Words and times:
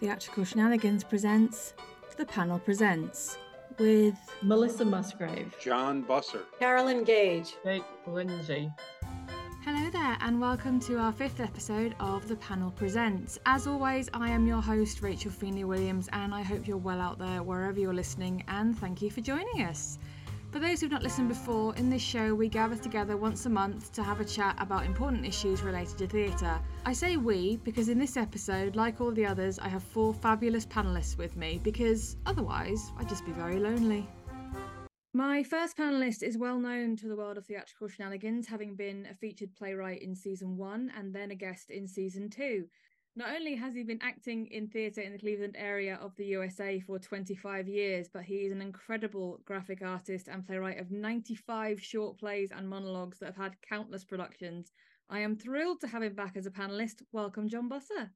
Theatrical 0.00 0.44
Shenanigans 0.44 1.02
presents 1.02 1.74
The 2.16 2.24
Panel 2.24 2.60
Presents 2.60 3.36
with 3.80 4.14
Melissa 4.42 4.84
Musgrave, 4.84 5.56
John 5.60 6.04
Busser, 6.04 6.42
Carolyn 6.60 7.02
Gage, 7.02 7.56
Jake 7.64 7.82
Lindsey. 8.06 8.70
Hello 9.64 9.90
there, 9.90 10.16
and 10.20 10.40
welcome 10.40 10.78
to 10.80 10.98
our 10.98 11.10
fifth 11.10 11.40
episode 11.40 11.96
of 11.98 12.28
The 12.28 12.36
Panel 12.36 12.70
Presents. 12.70 13.40
As 13.44 13.66
always, 13.66 14.08
I 14.14 14.30
am 14.30 14.46
your 14.46 14.62
host, 14.62 15.02
Rachel 15.02 15.32
Feeney 15.32 15.64
Williams, 15.64 16.08
and 16.12 16.32
I 16.32 16.42
hope 16.42 16.68
you're 16.68 16.76
well 16.76 17.00
out 17.00 17.18
there 17.18 17.42
wherever 17.42 17.80
you're 17.80 17.92
listening, 17.92 18.44
and 18.46 18.78
thank 18.78 19.02
you 19.02 19.10
for 19.10 19.20
joining 19.20 19.62
us. 19.62 19.98
For 20.50 20.60
those 20.60 20.80
who've 20.80 20.90
not 20.90 21.02
listened 21.02 21.28
before, 21.28 21.76
in 21.76 21.90
this 21.90 22.00
show 22.00 22.34
we 22.34 22.48
gather 22.48 22.74
together 22.74 23.18
once 23.18 23.44
a 23.44 23.50
month 23.50 23.92
to 23.92 24.02
have 24.02 24.20
a 24.20 24.24
chat 24.24 24.56
about 24.58 24.86
important 24.86 25.26
issues 25.26 25.60
related 25.60 25.98
to 25.98 26.06
theatre. 26.06 26.58
I 26.86 26.94
say 26.94 27.18
we 27.18 27.58
because 27.58 27.90
in 27.90 27.98
this 27.98 28.16
episode, 28.16 28.74
like 28.74 28.98
all 28.98 29.12
the 29.12 29.26
others, 29.26 29.58
I 29.58 29.68
have 29.68 29.82
four 29.82 30.14
fabulous 30.14 30.64
panellists 30.64 31.18
with 31.18 31.36
me 31.36 31.60
because 31.62 32.16
otherwise 32.24 32.92
I'd 32.98 33.10
just 33.10 33.26
be 33.26 33.32
very 33.32 33.60
lonely. 33.60 34.08
My 35.12 35.42
first 35.42 35.76
panellist 35.76 36.22
is 36.22 36.38
well 36.38 36.58
known 36.58 36.96
to 36.96 37.08
the 37.08 37.16
world 37.16 37.36
of 37.36 37.44
theatrical 37.44 37.88
shenanigans, 37.88 38.46
having 38.46 38.74
been 38.74 39.06
a 39.10 39.14
featured 39.14 39.54
playwright 39.54 40.00
in 40.00 40.14
season 40.14 40.56
one 40.56 40.90
and 40.96 41.14
then 41.14 41.30
a 41.30 41.34
guest 41.34 41.70
in 41.70 41.86
season 41.86 42.30
two. 42.30 42.64
Not 43.18 43.34
only 43.34 43.56
has 43.56 43.74
he 43.74 43.82
been 43.82 43.98
acting 44.00 44.46
in 44.46 44.68
theatre 44.68 45.00
in 45.00 45.10
the 45.10 45.18
Cleveland 45.18 45.56
area 45.58 45.98
of 46.00 46.14
the 46.14 46.26
USA 46.26 46.78
for 46.78 47.00
25 47.00 47.66
years, 47.66 48.08
but 48.08 48.22
he 48.22 48.46
is 48.46 48.52
an 48.52 48.62
incredible 48.62 49.40
graphic 49.44 49.82
artist 49.82 50.28
and 50.28 50.46
playwright 50.46 50.78
of 50.78 50.92
95 50.92 51.82
short 51.82 52.16
plays 52.16 52.52
and 52.54 52.70
monologues 52.70 53.18
that 53.18 53.26
have 53.26 53.36
had 53.36 53.60
countless 53.68 54.04
productions. 54.04 54.70
I 55.10 55.18
am 55.18 55.36
thrilled 55.36 55.80
to 55.80 55.88
have 55.88 56.04
him 56.04 56.14
back 56.14 56.36
as 56.36 56.46
a 56.46 56.50
panelist. 56.52 57.02
Welcome, 57.10 57.48
John 57.48 57.68
Busser. 57.68 58.10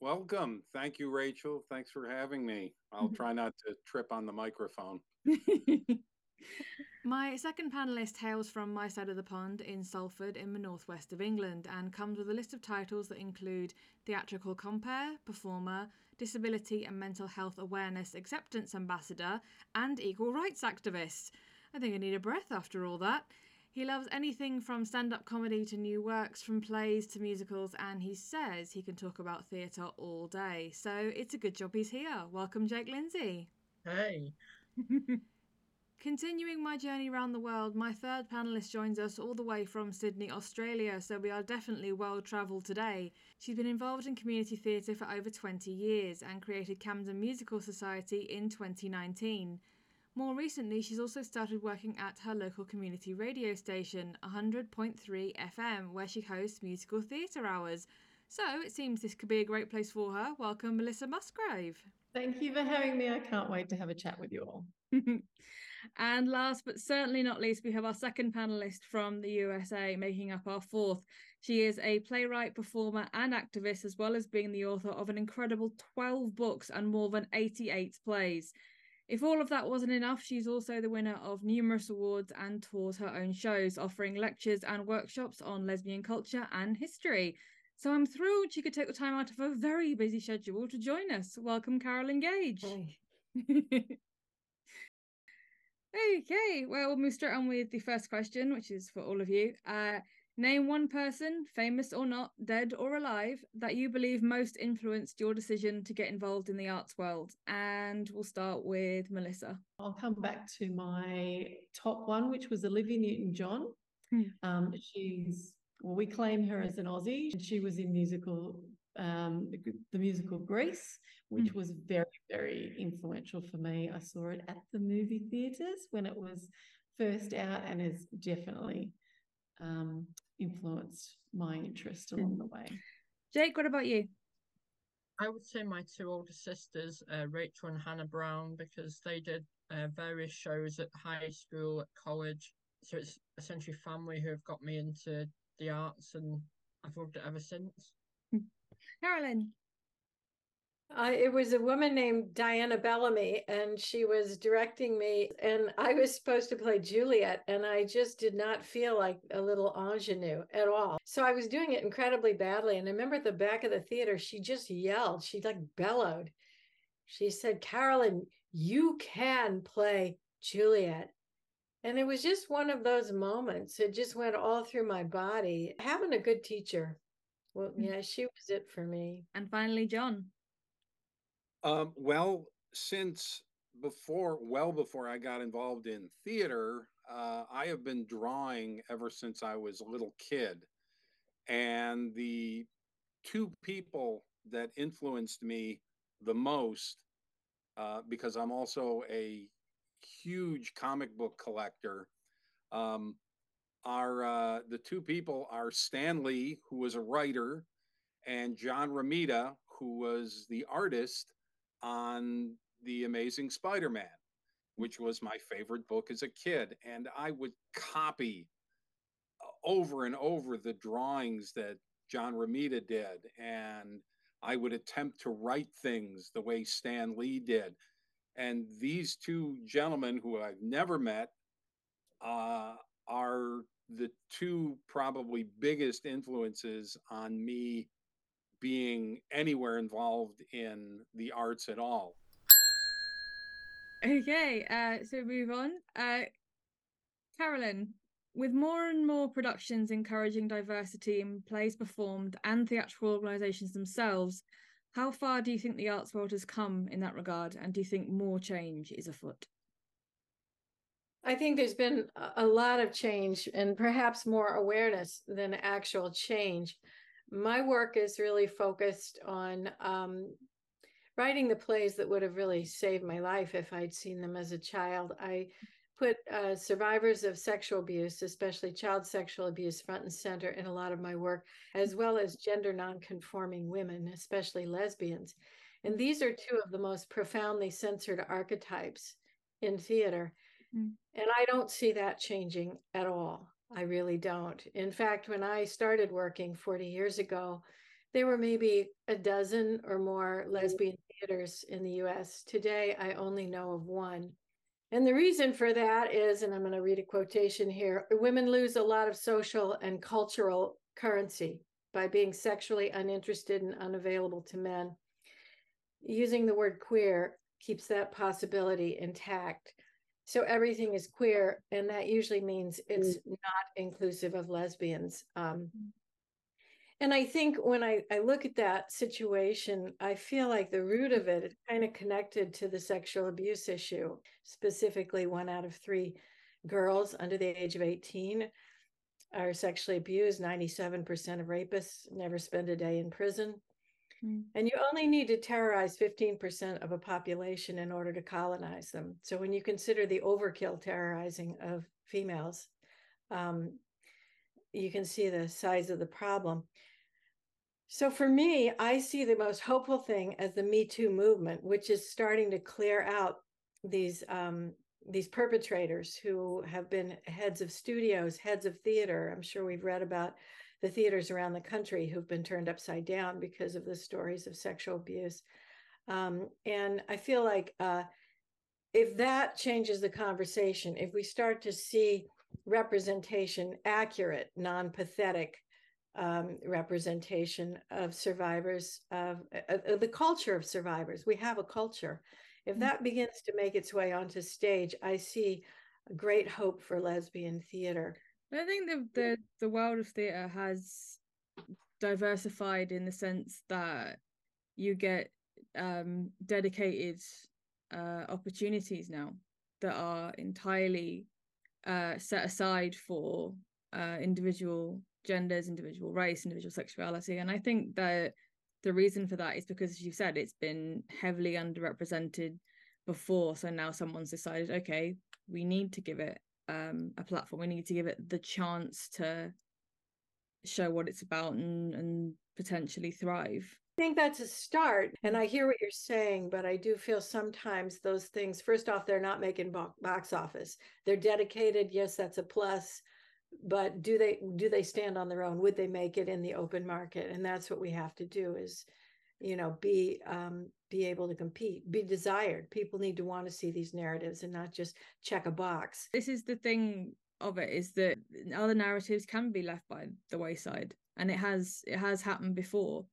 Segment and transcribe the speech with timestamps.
[0.00, 0.62] Welcome.
[0.72, 1.64] Thank you, Rachel.
[1.68, 2.72] Thanks for having me.
[2.92, 5.00] I'll try not to trip on the microphone.
[7.04, 11.14] My second panelist hails from my side of the pond in Salford in the northwest
[11.14, 13.72] of England and comes with a list of titles that include
[14.04, 19.40] Theatrical Compere, Performer, Disability and Mental Health Awareness Acceptance Ambassador,
[19.74, 21.30] and Equal Rights Activist.
[21.74, 23.24] I think I need a breath after all that.
[23.72, 28.02] He loves anything from stand up comedy to new works, from plays to musicals, and
[28.02, 30.70] he says he can talk about theatre all day.
[30.74, 32.24] So it's a good job he's here.
[32.30, 33.48] Welcome, Jake Lindsey.
[33.84, 34.34] Hey.
[36.00, 39.92] Continuing my journey around the world, my third panelist joins us all the way from
[39.92, 43.12] Sydney, Australia, so we are definitely well travelled today.
[43.38, 48.20] She's been involved in community theatre for over 20 years and created Camden Musical Society
[48.30, 49.60] in 2019.
[50.14, 56.08] More recently, she's also started working at her local community radio station, 100.3 FM, where
[56.08, 57.86] she hosts musical theatre hours.
[58.26, 60.32] So it seems this could be a great place for her.
[60.38, 61.76] Welcome, Melissa Musgrave.
[62.14, 63.10] Thank you for having me.
[63.10, 64.64] I can't wait to have a chat with you all.
[65.98, 70.32] and last but certainly not least, we have our second panelist from the USA, making
[70.32, 71.02] up our fourth.
[71.40, 75.18] She is a playwright, performer, and activist, as well as being the author of an
[75.18, 78.52] incredible 12 books and more than 88 plays.
[79.08, 82.96] If all of that wasn't enough, she's also the winner of numerous awards and tours
[82.98, 87.36] her own shows, offering lectures and workshops on lesbian culture and history.
[87.76, 90.78] So I'm thrilled she could take the time out of her very busy schedule to
[90.78, 91.36] join us.
[91.40, 92.64] Welcome, Carolyn Gage.
[95.94, 99.28] okay, well, we'll move straight on with the first question, which is for all of
[99.28, 99.54] you.
[99.66, 100.00] Uh,
[100.36, 105.34] name one person, famous or not, dead or alive, that you believe most influenced your
[105.34, 107.32] decision to get involved in the arts world.
[107.46, 109.58] And we'll start with Melissa.
[109.78, 113.66] I'll come back to my top one, which was Olivia Newton John.
[114.12, 114.22] Hmm.
[114.42, 115.52] Um, she's
[115.82, 117.30] well, we claim her as an Aussie.
[117.40, 118.60] She was in musical,
[118.98, 119.50] um,
[119.92, 121.54] the musical Grease, which Mm.
[121.54, 123.90] was very, very influential for me.
[123.90, 126.48] I saw it at the movie theaters when it was
[126.98, 128.92] first out, and has definitely
[129.60, 130.06] um,
[130.38, 132.66] influenced my interest along the way.
[133.32, 134.08] Jake, what about you?
[135.20, 139.44] I would say my two older sisters, uh, Rachel and Hannah Brown, because they did
[139.70, 142.52] uh, various shows at high school, at college.
[142.82, 146.40] So it's essentially family who have got me into the arts, and
[146.84, 147.92] I've loved it ever since.
[149.02, 149.52] Carolyn.
[150.96, 155.30] Uh, it was a woman named Diana Bellamy, and she was directing me.
[155.40, 159.40] And I was supposed to play Juliet, and I just did not feel like a
[159.40, 160.98] little ingenue at all.
[161.04, 162.78] So I was doing it incredibly badly.
[162.78, 166.32] And I remember at the back of the theater, she just yelled, she like bellowed.
[167.06, 171.10] She said, Carolyn, you can play Juliet.
[171.84, 173.78] And it was just one of those moments.
[173.78, 175.74] It just went all through my body.
[175.78, 176.98] Having a good teacher.
[177.54, 179.24] Well, yeah, she was it for me.
[179.34, 180.24] And finally, John.
[181.62, 183.42] Um, well, since
[183.82, 189.42] before, well before I got involved in theater, uh, I have been drawing ever since
[189.42, 190.64] I was a little kid.
[191.48, 192.66] And the
[193.24, 195.80] two people that influenced me
[196.22, 196.98] the most,
[197.76, 199.46] uh, because I'm also a
[200.22, 202.06] huge comic book collector,
[202.72, 203.16] um,
[203.84, 207.64] are uh, the two people are Stan Lee, who was a writer,
[208.26, 211.32] and John Romita, who was the artist
[211.82, 212.54] on
[212.84, 214.04] The Amazing Spider Man,
[214.76, 216.76] which was my favorite book as a kid.
[216.84, 218.46] And I would copy
[219.64, 221.76] over and over the drawings that
[222.10, 223.30] John Romita did.
[223.38, 224.00] And
[224.42, 227.74] I would attempt to write things the way Stan Lee did.
[228.36, 231.30] And these two gentlemen who I've never met
[232.24, 232.74] uh,
[233.10, 233.62] are
[233.96, 237.88] the two probably biggest influences on me
[238.60, 242.14] being anywhere involved in the arts at all.
[244.04, 245.72] Okay, uh, so move on.
[245.96, 246.20] Uh,
[247.36, 247.88] Carolyn,
[248.34, 254.42] with more and more productions encouraging diversity in plays performed and theatrical organisations themselves,
[254.92, 257.56] how far do you think the arts world has come in that regard?
[257.60, 259.46] And do you think more change is afoot?
[261.24, 262.06] I think there's been
[262.36, 266.78] a lot of change and perhaps more awareness than actual change.
[267.30, 270.34] My work is really focused on um,
[271.16, 274.52] writing the plays that would have really saved my life if I'd seen them as
[274.52, 275.12] a child.
[275.20, 275.48] I
[275.98, 280.72] put uh, survivors of sexual abuse, especially child sexual abuse, front and center in a
[280.72, 281.44] lot of my work,
[281.74, 285.34] as well as gender nonconforming women, especially lesbians.
[285.84, 289.16] And these are two of the most profoundly censored archetypes
[289.60, 290.32] in theater.
[290.76, 290.92] Mm.
[291.14, 293.48] And I don't see that changing at all.
[293.74, 294.60] I really don't.
[294.74, 297.62] In fact, when I started working 40 years ago,
[298.12, 302.42] there were maybe a dozen or more lesbian theaters in the US.
[302.46, 304.30] Today, I only know of one.
[304.92, 308.50] And the reason for that is, and I'm going to read a quotation here women
[308.50, 311.60] lose a lot of social and cultural currency
[311.94, 314.90] by being sexually uninterested and unavailable to men.
[316.02, 319.74] Using the word queer keeps that possibility intact.
[320.24, 323.30] So everything is queer, and that usually means it's mm.
[323.30, 325.24] not inclusive of lesbians.
[325.34, 325.68] Um,
[327.00, 331.12] and I think when I, I look at that situation, I feel like the root
[331.12, 334.18] of it is kind of connected to the sexual abuse issue.
[334.42, 336.14] Specifically, one out of three
[336.66, 338.48] girls under the age of 18
[339.34, 340.42] are sexually abused.
[340.42, 343.54] 97% of rapists never spend a day in prison.
[344.24, 344.44] Mm.
[344.54, 349.14] And you only need to terrorize 15% of a population in order to colonize them.
[349.22, 352.68] So when you consider the overkill terrorizing of females,
[353.30, 353.72] um,
[354.72, 356.62] you can see the size of the problem.
[357.88, 361.90] So for me, I see the most hopeful thing as the Me Too movement, which
[361.90, 363.38] is starting to clear out
[363.82, 364.72] these um,
[365.08, 369.32] these perpetrators who have been heads of studios, heads of theater.
[369.34, 370.34] I'm sure we've read about
[370.82, 374.56] the theaters around the country who've been turned upside down because of the stories of
[374.56, 375.42] sexual abuse.
[376.08, 378.02] Um, and I feel like uh,
[378.94, 382.26] if that changes the conversation, if we start to see
[382.66, 385.58] representation accurate, non pathetic,
[386.16, 389.38] um, representation of survivors of,
[389.68, 391.24] of, the culture of survivors.
[391.24, 392.20] We have a culture.
[392.66, 392.80] If mm.
[392.80, 395.62] that begins to make its way onto stage, I see
[396.16, 398.16] great hope for lesbian theater.
[398.52, 401.18] I think the the, the world of theater has
[402.00, 404.18] diversified in the sense that
[404.76, 405.30] you get
[405.78, 407.20] um, dedicated
[407.94, 409.32] uh, opportunities now
[409.80, 411.26] that are entirely
[411.86, 413.52] uh, set aside for
[413.92, 417.38] uh, individual genders, individual race, individual sexuality.
[417.38, 418.34] And I think that
[418.82, 422.56] the reason for that is because, as you said, it's been heavily underrepresented
[423.06, 423.56] before.
[423.56, 425.16] So now someone's decided, okay,
[425.48, 426.38] we need to give it
[426.68, 427.60] um, a platform.
[427.60, 429.52] We need to give it the chance to
[430.64, 433.66] show what it's about and, and potentially thrive.
[433.98, 435.14] I think that's a start.
[435.22, 439.04] And I hear what you're saying, but I do feel sometimes those things, first off,
[439.04, 440.76] they're not making box office.
[441.04, 441.88] They're dedicated.
[441.90, 443.02] Yes, that's a plus
[443.64, 446.54] but do they do they stand on their own would they make it in the
[446.54, 448.86] open market and that's what we have to do is
[449.38, 452.70] you know be um, be able to compete be desired.
[452.70, 456.08] People need to want to see these narratives and not just check a box.
[456.12, 458.18] This is the thing of it is that
[458.54, 463.04] other narratives can be left by the wayside and it has it has happened before.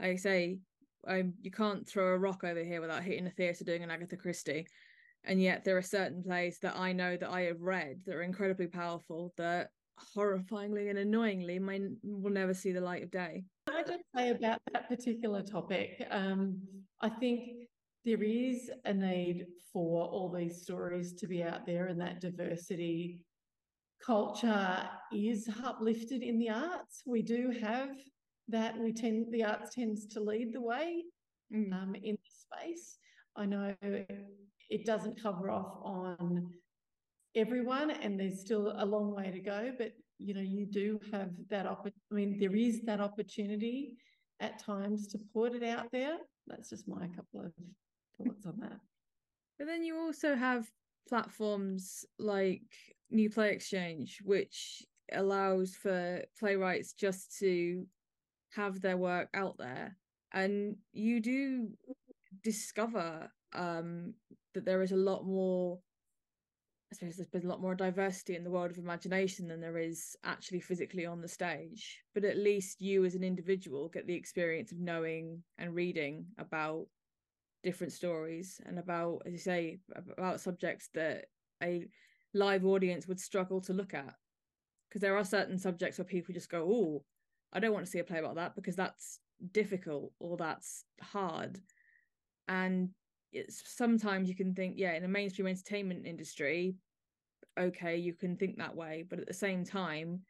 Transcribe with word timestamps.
I 0.00 0.16
say 0.16 0.58
um, 1.06 1.34
you 1.40 1.50
can't 1.50 1.86
throw 1.86 2.14
a 2.14 2.18
rock 2.18 2.44
over 2.44 2.62
here 2.62 2.80
without 2.80 3.02
hitting 3.02 3.26
a 3.26 3.30
theatre 3.30 3.64
doing 3.64 3.82
an 3.82 3.90
agatha 3.90 4.16
christie 4.16 4.66
and 5.24 5.40
yet 5.40 5.64
there 5.64 5.76
are 5.76 5.82
certain 5.82 6.22
plays 6.22 6.58
that 6.60 6.76
I 6.76 6.92
know 6.92 7.16
that 7.16 7.30
I 7.30 7.42
have 7.42 7.60
read 7.60 8.00
that 8.06 8.14
are 8.14 8.22
incredibly 8.22 8.66
powerful 8.66 9.32
that 9.36 9.70
horrifyingly 10.16 10.90
and 10.90 10.98
annoyingly 10.98 11.58
may, 11.58 11.80
will 12.02 12.30
never 12.30 12.54
see 12.54 12.72
the 12.72 12.80
light 12.80 13.02
of 13.02 13.10
day. 13.10 13.44
I 13.72 13.82
just 13.82 14.04
say 14.14 14.30
about 14.30 14.58
that 14.72 14.88
particular 14.88 15.42
topic, 15.42 16.06
um, 16.10 16.60
I 17.00 17.08
think 17.08 17.68
there 18.04 18.22
is 18.22 18.70
a 18.84 18.94
need 18.94 19.46
for 19.72 20.06
all 20.06 20.32
these 20.34 20.62
stories 20.62 21.12
to 21.14 21.26
be 21.26 21.42
out 21.42 21.66
there 21.66 21.86
and 21.86 22.00
that 22.00 22.20
diversity 22.20 23.24
culture 24.04 24.88
is 25.12 25.48
uplifted 25.64 26.22
in 26.22 26.38
the 26.38 26.50
arts. 26.50 27.02
We 27.06 27.22
do 27.22 27.52
have 27.60 27.90
that. 28.48 28.78
We 28.78 28.92
tend 28.92 29.26
the 29.30 29.44
arts 29.44 29.74
tends 29.74 30.06
to 30.06 30.20
lead 30.20 30.52
the 30.52 30.60
way 30.60 31.04
mm. 31.54 31.72
um, 31.72 31.94
in 31.94 32.16
this 32.16 32.46
space. 32.46 32.98
I 33.36 33.46
know 33.46 33.74
it 33.82 34.84
doesn't 34.84 35.22
cover 35.22 35.50
off 35.50 35.78
on 35.82 36.50
everyone 37.34 37.90
and 37.90 38.18
there's 38.18 38.40
still 38.40 38.72
a 38.76 38.84
long 38.84 39.14
way 39.14 39.30
to 39.30 39.38
go 39.38 39.70
but 39.78 39.92
you 40.18 40.34
know 40.34 40.40
you 40.40 40.66
do 40.66 41.00
have 41.12 41.30
that 41.48 41.66
opportunity 41.66 42.02
i 42.10 42.14
mean 42.14 42.38
there 42.38 42.54
is 42.54 42.82
that 42.82 43.00
opportunity 43.00 43.92
at 44.40 44.58
times 44.58 45.06
to 45.08 45.18
put 45.34 45.54
it 45.54 45.62
out 45.62 45.90
there. 45.92 46.18
That's 46.46 46.70
just 46.70 46.88
my 46.88 47.08
couple 47.08 47.46
of 47.46 47.52
thoughts 48.16 48.46
on 48.46 48.58
that. 48.60 48.78
But 49.58 49.66
then 49.66 49.82
you 49.82 49.98
also 49.98 50.34
have 50.34 50.66
platforms 51.08 52.04
like 52.18 52.62
new 53.10 53.30
play 53.30 53.50
exchange 53.52 54.18
which 54.22 54.84
allows 55.12 55.74
for 55.74 56.22
playwrights 56.38 56.92
just 56.92 57.38
to 57.38 57.86
have 58.54 58.80
their 58.80 58.96
work 58.96 59.28
out 59.34 59.56
there. 59.58 59.96
And 60.32 60.76
you 60.92 61.20
do 61.20 61.68
discover 62.44 63.30
um 63.54 64.12
that 64.54 64.66
there 64.66 64.82
is 64.82 64.92
a 64.92 64.96
lot 64.96 65.24
more 65.24 65.78
I 66.90 66.94
suppose 66.94 67.16
there's 67.16 67.28
been 67.28 67.44
a 67.44 67.48
lot 67.48 67.60
more 67.60 67.74
diversity 67.74 68.34
in 68.34 68.44
the 68.44 68.50
world 68.50 68.70
of 68.70 68.78
imagination 68.78 69.46
than 69.46 69.60
there 69.60 69.76
is 69.76 70.16
actually 70.24 70.60
physically 70.60 71.04
on 71.04 71.20
the 71.20 71.28
stage. 71.28 72.02
But 72.14 72.24
at 72.24 72.38
least 72.38 72.80
you 72.80 73.04
as 73.04 73.14
an 73.14 73.22
individual 73.22 73.88
get 73.88 74.06
the 74.06 74.14
experience 74.14 74.72
of 74.72 74.78
knowing 74.78 75.42
and 75.58 75.74
reading 75.74 76.26
about 76.38 76.86
different 77.62 77.92
stories 77.92 78.60
and 78.64 78.78
about, 78.78 79.22
as 79.26 79.32
you 79.32 79.38
say, 79.38 79.80
about 80.16 80.40
subjects 80.40 80.88
that 80.94 81.26
a 81.62 81.86
live 82.32 82.64
audience 82.64 83.06
would 83.06 83.20
struggle 83.20 83.60
to 83.62 83.74
look 83.74 83.92
at. 83.92 84.14
Because 84.88 85.02
there 85.02 85.16
are 85.16 85.24
certain 85.24 85.58
subjects 85.58 85.98
where 85.98 86.06
people 86.06 86.32
just 86.32 86.50
go, 86.50 86.62
Oh, 86.62 87.04
I 87.52 87.60
don't 87.60 87.74
want 87.74 87.84
to 87.84 87.90
see 87.90 87.98
a 87.98 88.04
play 88.04 88.18
about 88.18 88.36
that 88.36 88.54
because 88.54 88.76
that's 88.76 89.20
difficult 89.52 90.12
or 90.18 90.38
that's 90.38 90.84
hard. 91.02 91.60
And 92.46 92.90
it's 93.32 93.62
sometimes 93.66 94.28
you 94.28 94.34
can 94.34 94.54
think, 94.54 94.74
yeah, 94.76 94.94
in 94.94 95.02
the 95.02 95.08
mainstream 95.08 95.46
entertainment 95.46 96.06
industry, 96.06 96.76
okay, 97.58 97.96
you 97.96 98.14
can 98.14 98.36
think 98.36 98.56
that 98.58 98.74
way, 98.74 99.04
but 99.08 99.18
at 99.18 99.26
the 99.26 99.34
same 99.34 99.64
time, 99.64 100.20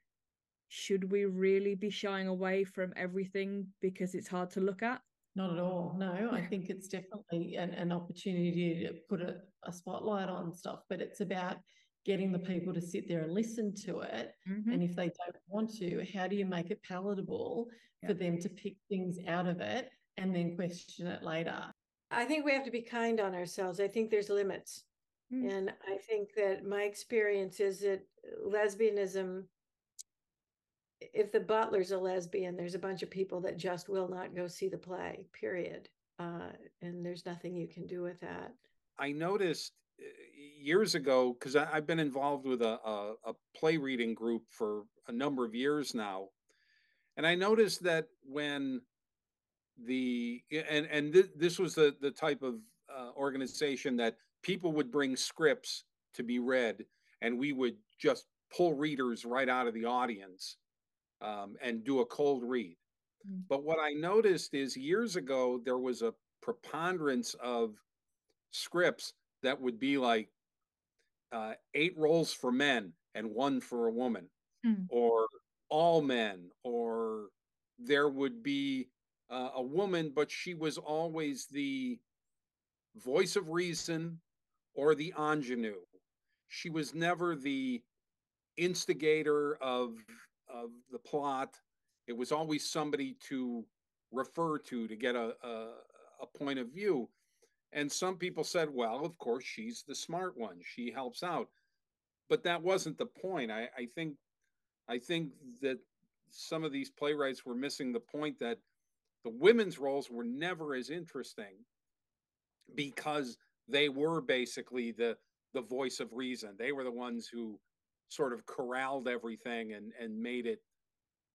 should 0.68 1.10
we 1.10 1.24
really 1.24 1.74
be 1.74 1.90
shying 1.90 2.28
away 2.28 2.64
from 2.64 2.92
everything 2.96 3.66
because 3.80 4.14
it's 4.14 4.28
hard 4.28 4.50
to 4.50 4.60
look 4.60 4.82
at? 4.82 5.00
Not 5.34 5.52
at 5.52 5.58
all. 5.58 5.94
No, 5.98 6.30
I 6.32 6.44
think 6.44 6.68
it's 6.68 6.88
definitely 6.88 7.56
an, 7.56 7.70
an 7.70 7.92
opportunity 7.92 8.84
to 8.86 8.94
put 9.08 9.20
a, 9.20 9.36
a 9.64 9.72
spotlight 9.72 10.28
on 10.28 10.52
stuff, 10.52 10.80
but 10.88 11.00
it's 11.00 11.20
about 11.20 11.58
getting 12.04 12.32
the 12.32 12.38
people 12.38 12.74
to 12.74 12.80
sit 12.80 13.08
there 13.08 13.22
and 13.22 13.32
listen 13.32 13.74
to 13.84 14.00
it. 14.00 14.32
Mm-hmm. 14.48 14.72
And 14.72 14.82
if 14.82 14.96
they 14.96 15.04
don't 15.06 15.36
want 15.46 15.72
to, 15.76 16.04
how 16.14 16.26
do 16.26 16.36
you 16.36 16.46
make 16.46 16.70
it 16.70 16.82
palatable 16.82 17.68
Yeah. 18.02 18.08
for 18.08 18.14
them 18.14 18.38
to 18.38 18.48
pick 18.48 18.76
things 18.88 19.18
out 19.26 19.46
of 19.46 19.60
it 19.60 19.90
and 20.16 20.34
then 20.34 20.56
question 20.56 21.06
it 21.06 21.22
later? 21.22 21.72
I 22.10 22.24
think 22.24 22.44
we 22.44 22.52
have 22.52 22.64
to 22.64 22.70
be 22.70 22.80
kind 22.80 23.20
on 23.20 23.34
ourselves. 23.34 23.80
I 23.80 23.88
think 23.88 24.10
there's 24.10 24.30
limits. 24.30 24.84
Mm. 25.32 25.50
And 25.50 25.70
I 25.86 25.98
think 25.98 26.30
that 26.36 26.64
my 26.64 26.82
experience 26.82 27.60
is 27.60 27.80
that 27.80 28.00
lesbianism, 28.46 29.44
if 31.00 31.32
the 31.32 31.40
butler's 31.40 31.92
a 31.92 31.98
lesbian, 31.98 32.56
there's 32.56 32.74
a 32.74 32.78
bunch 32.78 33.02
of 33.02 33.10
people 33.10 33.40
that 33.42 33.58
just 33.58 33.88
will 33.88 34.08
not 34.08 34.34
go 34.34 34.46
see 34.46 34.68
the 34.68 34.78
play, 34.78 35.26
period. 35.38 35.88
Uh, 36.18 36.50
and 36.82 37.04
there's 37.04 37.26
nothing 37.26 37.54
you 37.54 37.68
can 37.68 37.86
do 37.86 38.02
with 38.02 38.18
that. 38.20 38.52
I 38.98 39.12
noticed 39.12 39.72
uh, 40.00 40.04
years 40.60 40.94
ago 40.94 41.36
because 41.38 41.54
I've 41.54 41.86
been 41.86 42.00
involved 42.00 42.46
with 42.46 42.62
a, 42.62 42.80
a, 42.84 43.14
a 43.26 43.32
play 43.54 43.76
reading 43.76 44.14
group 44.14 44.42
for 44.50 44.84
a 45.06 45.12
number 45.12 45.44
of 45.44 45.54
years 45.54 45.94
now, 45.94 46.28
and 47.16 47.26
I 47.26 47.36
noticed 47.36 47.84
that 47.84 48.06
when 48.24 48.80
the 49.86 50.42
and 50.50 50.86
and 50.86 51.12
th- 51.12 51.30
this 51.36 51.58
was 51.58 51.74
the 51.74 51.96
the 52.00 52.10
type 52.10 52.42
of 52.42 52.60
uh, 52.94 53.10
organization 53.16 53.96
that 53.96 54.16
people 54.42 54.72
would 54.72 54.90
bring 54.90 55.16
scripts 55.16 55.84
to 56.14 56.22
be 56.22 56.38
read, 56.38 56.84
and 57.20 57.38
we 57.38 57.52
would 57.52 57.76
just 57.98 58.26
pull 58.54 58.74
readers 58.74 59.24
right 59.24 59.48
out 59.48 59.66
of 59.66 59.74
the 59.74 59.84
audience 59.84 60.56
um, 61.20 61.56
and 61.60 61.84
do 61.84 62.00
a 62.00 62.06
cold 62.06 62.42
read. 62.44 62.76
Mm. 63.28 63.42
But 63.48 63.64
what 63.64 63.78
I 63.78 63.92
noticed 63.92 64.54
is 64.54 64.76
years 64.76 65.16
ago 65.16 65.60
there 65.64 65.78
was 65.78 66.02
a 66.02 66.14
preponderance 66.40 67.34
of 67.34 67.76
scripts 68.50 69.14
that 69.42 69.60
would 69.60 69.78
be 69.78 69.98
like 69.98 70.30
uh, 71.32 71.54
eight 71.74 71.96
roles 71.96 72.32
for 72.32 72.50
men 72.50 72.92
and 73.14 73.30
one 73.34 73.60
for 73.60 73.86
a 73.86 73.92
woman, 73.92 74.28
Hmm. 74.64 74.86
or 74.88 75.28
all 75.68 76.02
men, 76.02 76.50
or 76.64 77.28
there 77.78 78.08
would 78.08 78.42
be 78.42 78.88
uh, 79.30 79.50
a 79.56 79.62
woman, 79.62 80.12
but 80.14 80.30
she 80.30 80.54
was 80.54 80.78
always 80.78 81.46
the 81.46 81.98
voice 82.96 83.36
of 83.36 83.50
reason 83.50 84.20
or 84.74 84.94
the 84.94 85.12
ingenue. 85.18 85.80
She 86.48 86.70
was 86.70 86.94
never 86.94 87.36
the 87.36 87.82
instigator 88.56 89.56
of 89.56 89.94
of 90.48 90.70
the 90.90 90.98
plot. 90.98 91.60
It 92.06 92.16
was 92.16 92.32
always 92.32 92.68
somebody 92.68 93.16
to 93.28 93.64
refer 94.12 94.58
to 94.58 94.88
to 94.88 94.96
get 94.96 95.14
a, 95.14 95.34
a, 95.42 95.66
a 96.22 96.26
point 96.38 96.58
of 96.58 96.68
view. 96.72 97.08
And 97.72 97.92
some 97.92 98.16
people 98.16 98.44
said, 98.44 98.70
well, 98.72 99.04
of 99.04 99.18
course, 99.18 99.44
she's 99.44 99.84
the 99.86 99.94
smart 99.94 100.38
one. 100.38 100.56
She 100.62 100.90
helps 100.90 101.22
out. 101.22 101.48
But 102.30 102.42
that 102.44 102.62
wasn't 102.62 102.96
the 102.96 103.06
point. 103.06 103.50
I, 103.50 103.68
I 103.76 103.86
think 103.94 104.14
I 104.88 104.98
think 104.98 105.32
that 105.60 105.78
some 106.30 106.64
of 106.64 106.72
these 106.72 106.90
playwrights 106.90 107.44
were 107.44 107.54
missing 107.54 107.92
the 107.92 108.00
point 108.00 108.38
that 108.38 108.58
the 109.24 109.30
women's 109.30 109.78
roles 109.78 110.10
were 110.10 110.24
never 110.24 110.74
as 110.74 110.90
interesting 110.90 111.64
because 112.74 113.36
they 113.68 113.88
were 113.88 114.20
basically 114.20 114.92
the 114.92 115.16
the 115.54 115.62
voice 115.62 116.00
of 116.00 116.12
reason. 116.12 116.54
They 116.58 116.72
were 116.72 116.84
the 116.84 116.90
ones 116.90 117.28
who 117.32 117.58
sort 118.08 118.32
of 118.32 118.46
corralled 118.46 119.08
everything 119.08 119.72
and 119.72 119.92
and 120.00 120.20
made 120.20 120.46
it 120.46 120.60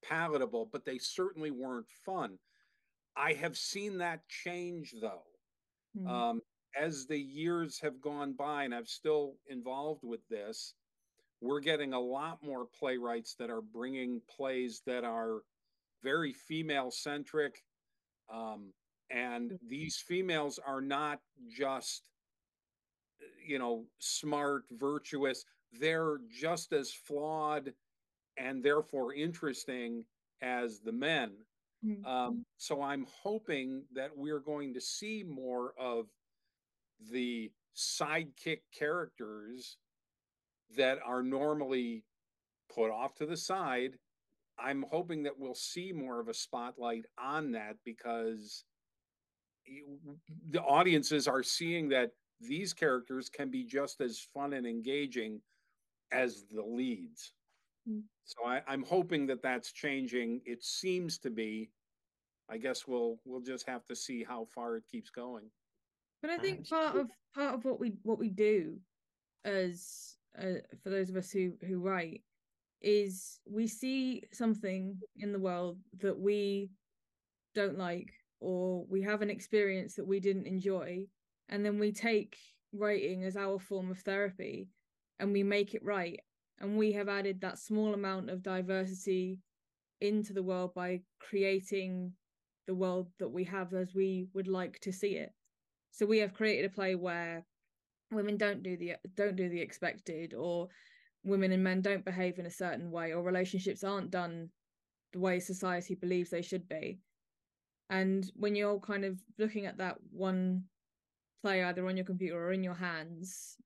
palatable, 0.03 0.69
but 0.71 0.85
they 0.85 0.97
certainly 0.97 1.51
weren't 1.51 1.89
fun. 2.05 2.37
I 3.15 3.33
have 3.33 3.57
seen 3.57 3.97
that 3.99 4.27
change 4.27 4.93
though. 4.99 5.23
Mm. 5.97 6.09
Um, 6.09 6.41
as 6.79 7.05
the 7.05 7.19
years 7.19 7.79
have 7.81 8.01
gone 8.01 8.33
by, 8.33 8.63
and 8.63 8.73
I'm 8.73 8.87
still 8.87 9.35
involved 9.47 10.03
with 10.03 10.27
this, 10.27 10.73
we're 11.39 11.59
getting 11.59 11.93
a 11.93 11.99
lot 11.99 12.39
more 12.41 12.65
playwrights 12.65 13.35
that 13.35 13.49
are 13.49 13.61
bringing 13.61 14.21
plays 14.35 14.81
that 14.87 15.03
are 15.03 15.41
very 16.01 16.33
female 16.33 16.89
centric. 16.89 17.61
Um, 18.32 18.74
and 19.10 19.58
these 19.68 19.98
females 19.98 20.60
are 20.65 20.82
not 20.82 21.20
just, 21.50 22.03
you 23.46 23.60
know, 23.60 23.86
smart, 24.00 24.63
virtuous, 24.72 25.46
they're 25.80 26.18
just 26.32 26.74
as 26.74 26.92
flawed 26.92 27.74
and 28.38 28.63
therefore 28.63 29.13
interesting 29.13 30.06
as 30.42 30.80
the 30.80 30.92
men. 30.92 31.32
Mm. 31.86 32.06
Um, 32.06 32.46
so 32.58 32.82
I'm 32.82 33.06
hoping 33.22 33.84
that 33.94 34.10
we're 34.15 34.39
going 34.39 34.74
to 34.74 34.82
see 34.82 35.24
more 35.27 35.74
of 35.80 36.08
the 37.12 37.51
sidekick 37.75 38.62
characters 38.77 39.77
that 40.75 41.00
are 41.06 41.24
normally 41.24 42.03
put 42.74 42.92
off 42.92 43.15
to 43.15 43.25
the 43.25 43.38
side. 43.38 43.92
I'm 44.60 44.86
hoping 44.91 45.24
that 45.24 45.38
we'll 45.38 45.55
see 45.55 45.91
more 45.91 46.19
of 46.19 46.27
a 46.27 46.33
spotlight 46.33 47.05
on 47.17 47.51
that 47.51 47.77
because 47.83 48.65
you- 49.65 50.19
the 50.50 50.62
audiences 50.62 51.27
are 51.27 51.43
seeing 51.43 51.89
that 51.89 52.12
these 52.39 52.74
characters 52.74 53.29
can 53.29 53.50
be 53.50 53.63
just 53.63 54.01
as 54.01 54.19
fun 54.19 54.53
and 54.53 54.67
engaging 54.67 55.41
as 56.12 56.45
the 56.45 56.62
leads. 56.63 57.33
Mm. 57.88 58.03
So 58.25 58.45
I, 58.45 58.62
I'm 58.67 58.83
hoping 58.83 59.25
that 59.27 59.41
that's 59.41 59.72
changing. 59.72 60.41
It 60.45 60.63
seems 60.63 61.17
to 61.19 61.29
be. 61.29 61.72
I 62.50 62.57
guess 62.57 62.86
we'll 62.88 63.19
we'll 63.25 63.41
just 63.41 63.67
have 63.67 63.86
to 63.86 63.95
see 63.95 64.24
how 64.24 64.45
far 64.45 64.75
it 64.75 64.83
keeps 64.91 65.10
going. 65.10 65.50
But 66.22 66.31
I 66.31 66.38
think 66.38 66.69
part 66.69 66.95
of 66.98 67.10
part 67.33 67.55
of 67.55 67.65
what 67.65 67.79
we 67.79 67.93
what 68.03 68.19
we 68.19 68.29
do 68.29 68.79
as 69.45 70.17
uh, 70.38 70.60
for 70.83 70.89
those 70.89 71.10
of 71.10 71.15
us 71.15 71.31
who 71.31 71.53
who 71.65 71.79
write 71.79 72.22
is 72.83 73.39
we 73.49 73.67
see 73.67 74.23
something 74.31 74.97
in 75.17 75.31
the 75.31 75.39
world 75.39 75.77
that 75.99 76.19
we 76.19 76.69
don't 77.55 77.77
like 77.77 78.11
or 78.39 78.85
we 78.89 79.01
have 79.01 79.21
an 79.21 79.29
experience 79.29 79.95
that 79.95 80.07
we 80.07 80.19
didn't 80.19 80.47
enjoy 80.47 81.05
and 81.49 81.65
then 81.65 81.79
we 81.79 81.91
take 81.91 82.35
writing 82.73 83.23
as 83.23 83.37
our 83.37 83.59
form 83.59 83.91
of 83.91 83.99
therapy 83.99 84.67
and 85.19 85.31
we 85.31 85.43
make 85.43 85.73
it 85.73 85.83
right. 85.83 86.19
And 86.59 86.77
we 86.77 86.91
have 86.93 87.09
added 87.09 87.41
that 87.41 87.59
small 87.59 87.93
amount 87.93 88.29
of 88.29 88.43
diversity 88.43 89.39
into 90.01 90.33
the 90.33 90.43
world 90.43 90.73
by 90.73 91.01
creating 91.19 92.13
the 92.67 92.75
world 92.75 93.07
that 93.19 93.29
we 93.29 93.43
have 93.45 93.73
as 93.73 93.93
we 93.93 94.27
would 94.33 94.47
like 94.47 94.79
to 94.81 94.91
see 94.91 95.15
it. 95.15 95.31
So 95.91 96.05
we 96.05 96.19
have 96.19 96.33
created 96.33 96.65
a 96.65 96.73
play 96.73 96.95
where 96.95 97.45
women 98.11 98.37
don't 98.37 98.63
do 98.63 98.77
the 98.77 98.93
don't 99.15 99.35
do 99.35 99.49
the 99.49 99.59
expected 99.59 100.33
or 100.33 100.67
women 101.24 101.51
and 101.51 101.63
men 101.63 101.82
don't 101.82 102.06
behave 102.06 102.39
in 102.39 102.46
a 102.46 102.51
certain 102.51 102.92
way 102.92 103.13
or 103.13 103.24
relationships 103.24 103.84
aren't 103.84 104.12
done 104.12 104.50
the 105.13 105.20
way 105.20 105.39
society 105.39 105.96
believes 105.96 106.30
they 106.30 106.42
should 106.42 106.68
be. 106.68 107.00
And 107.89 108.30
when 108.36 108.56
you're 108.56 108.80
kind 108.80 109.06
of 109.06 109.20
looking 109.38 109.65
at 109.65 109.77
that 109.77 109.98
one 110.12 110.63
play 111.44 111.63
either 111.63 111.86
on 111.88 111.98
your 111.98 112.06
computer 112.06 112.42
or 112.42 112.53
in 112.53 112.63
your 112.63 112.74
hands 112.74 113.58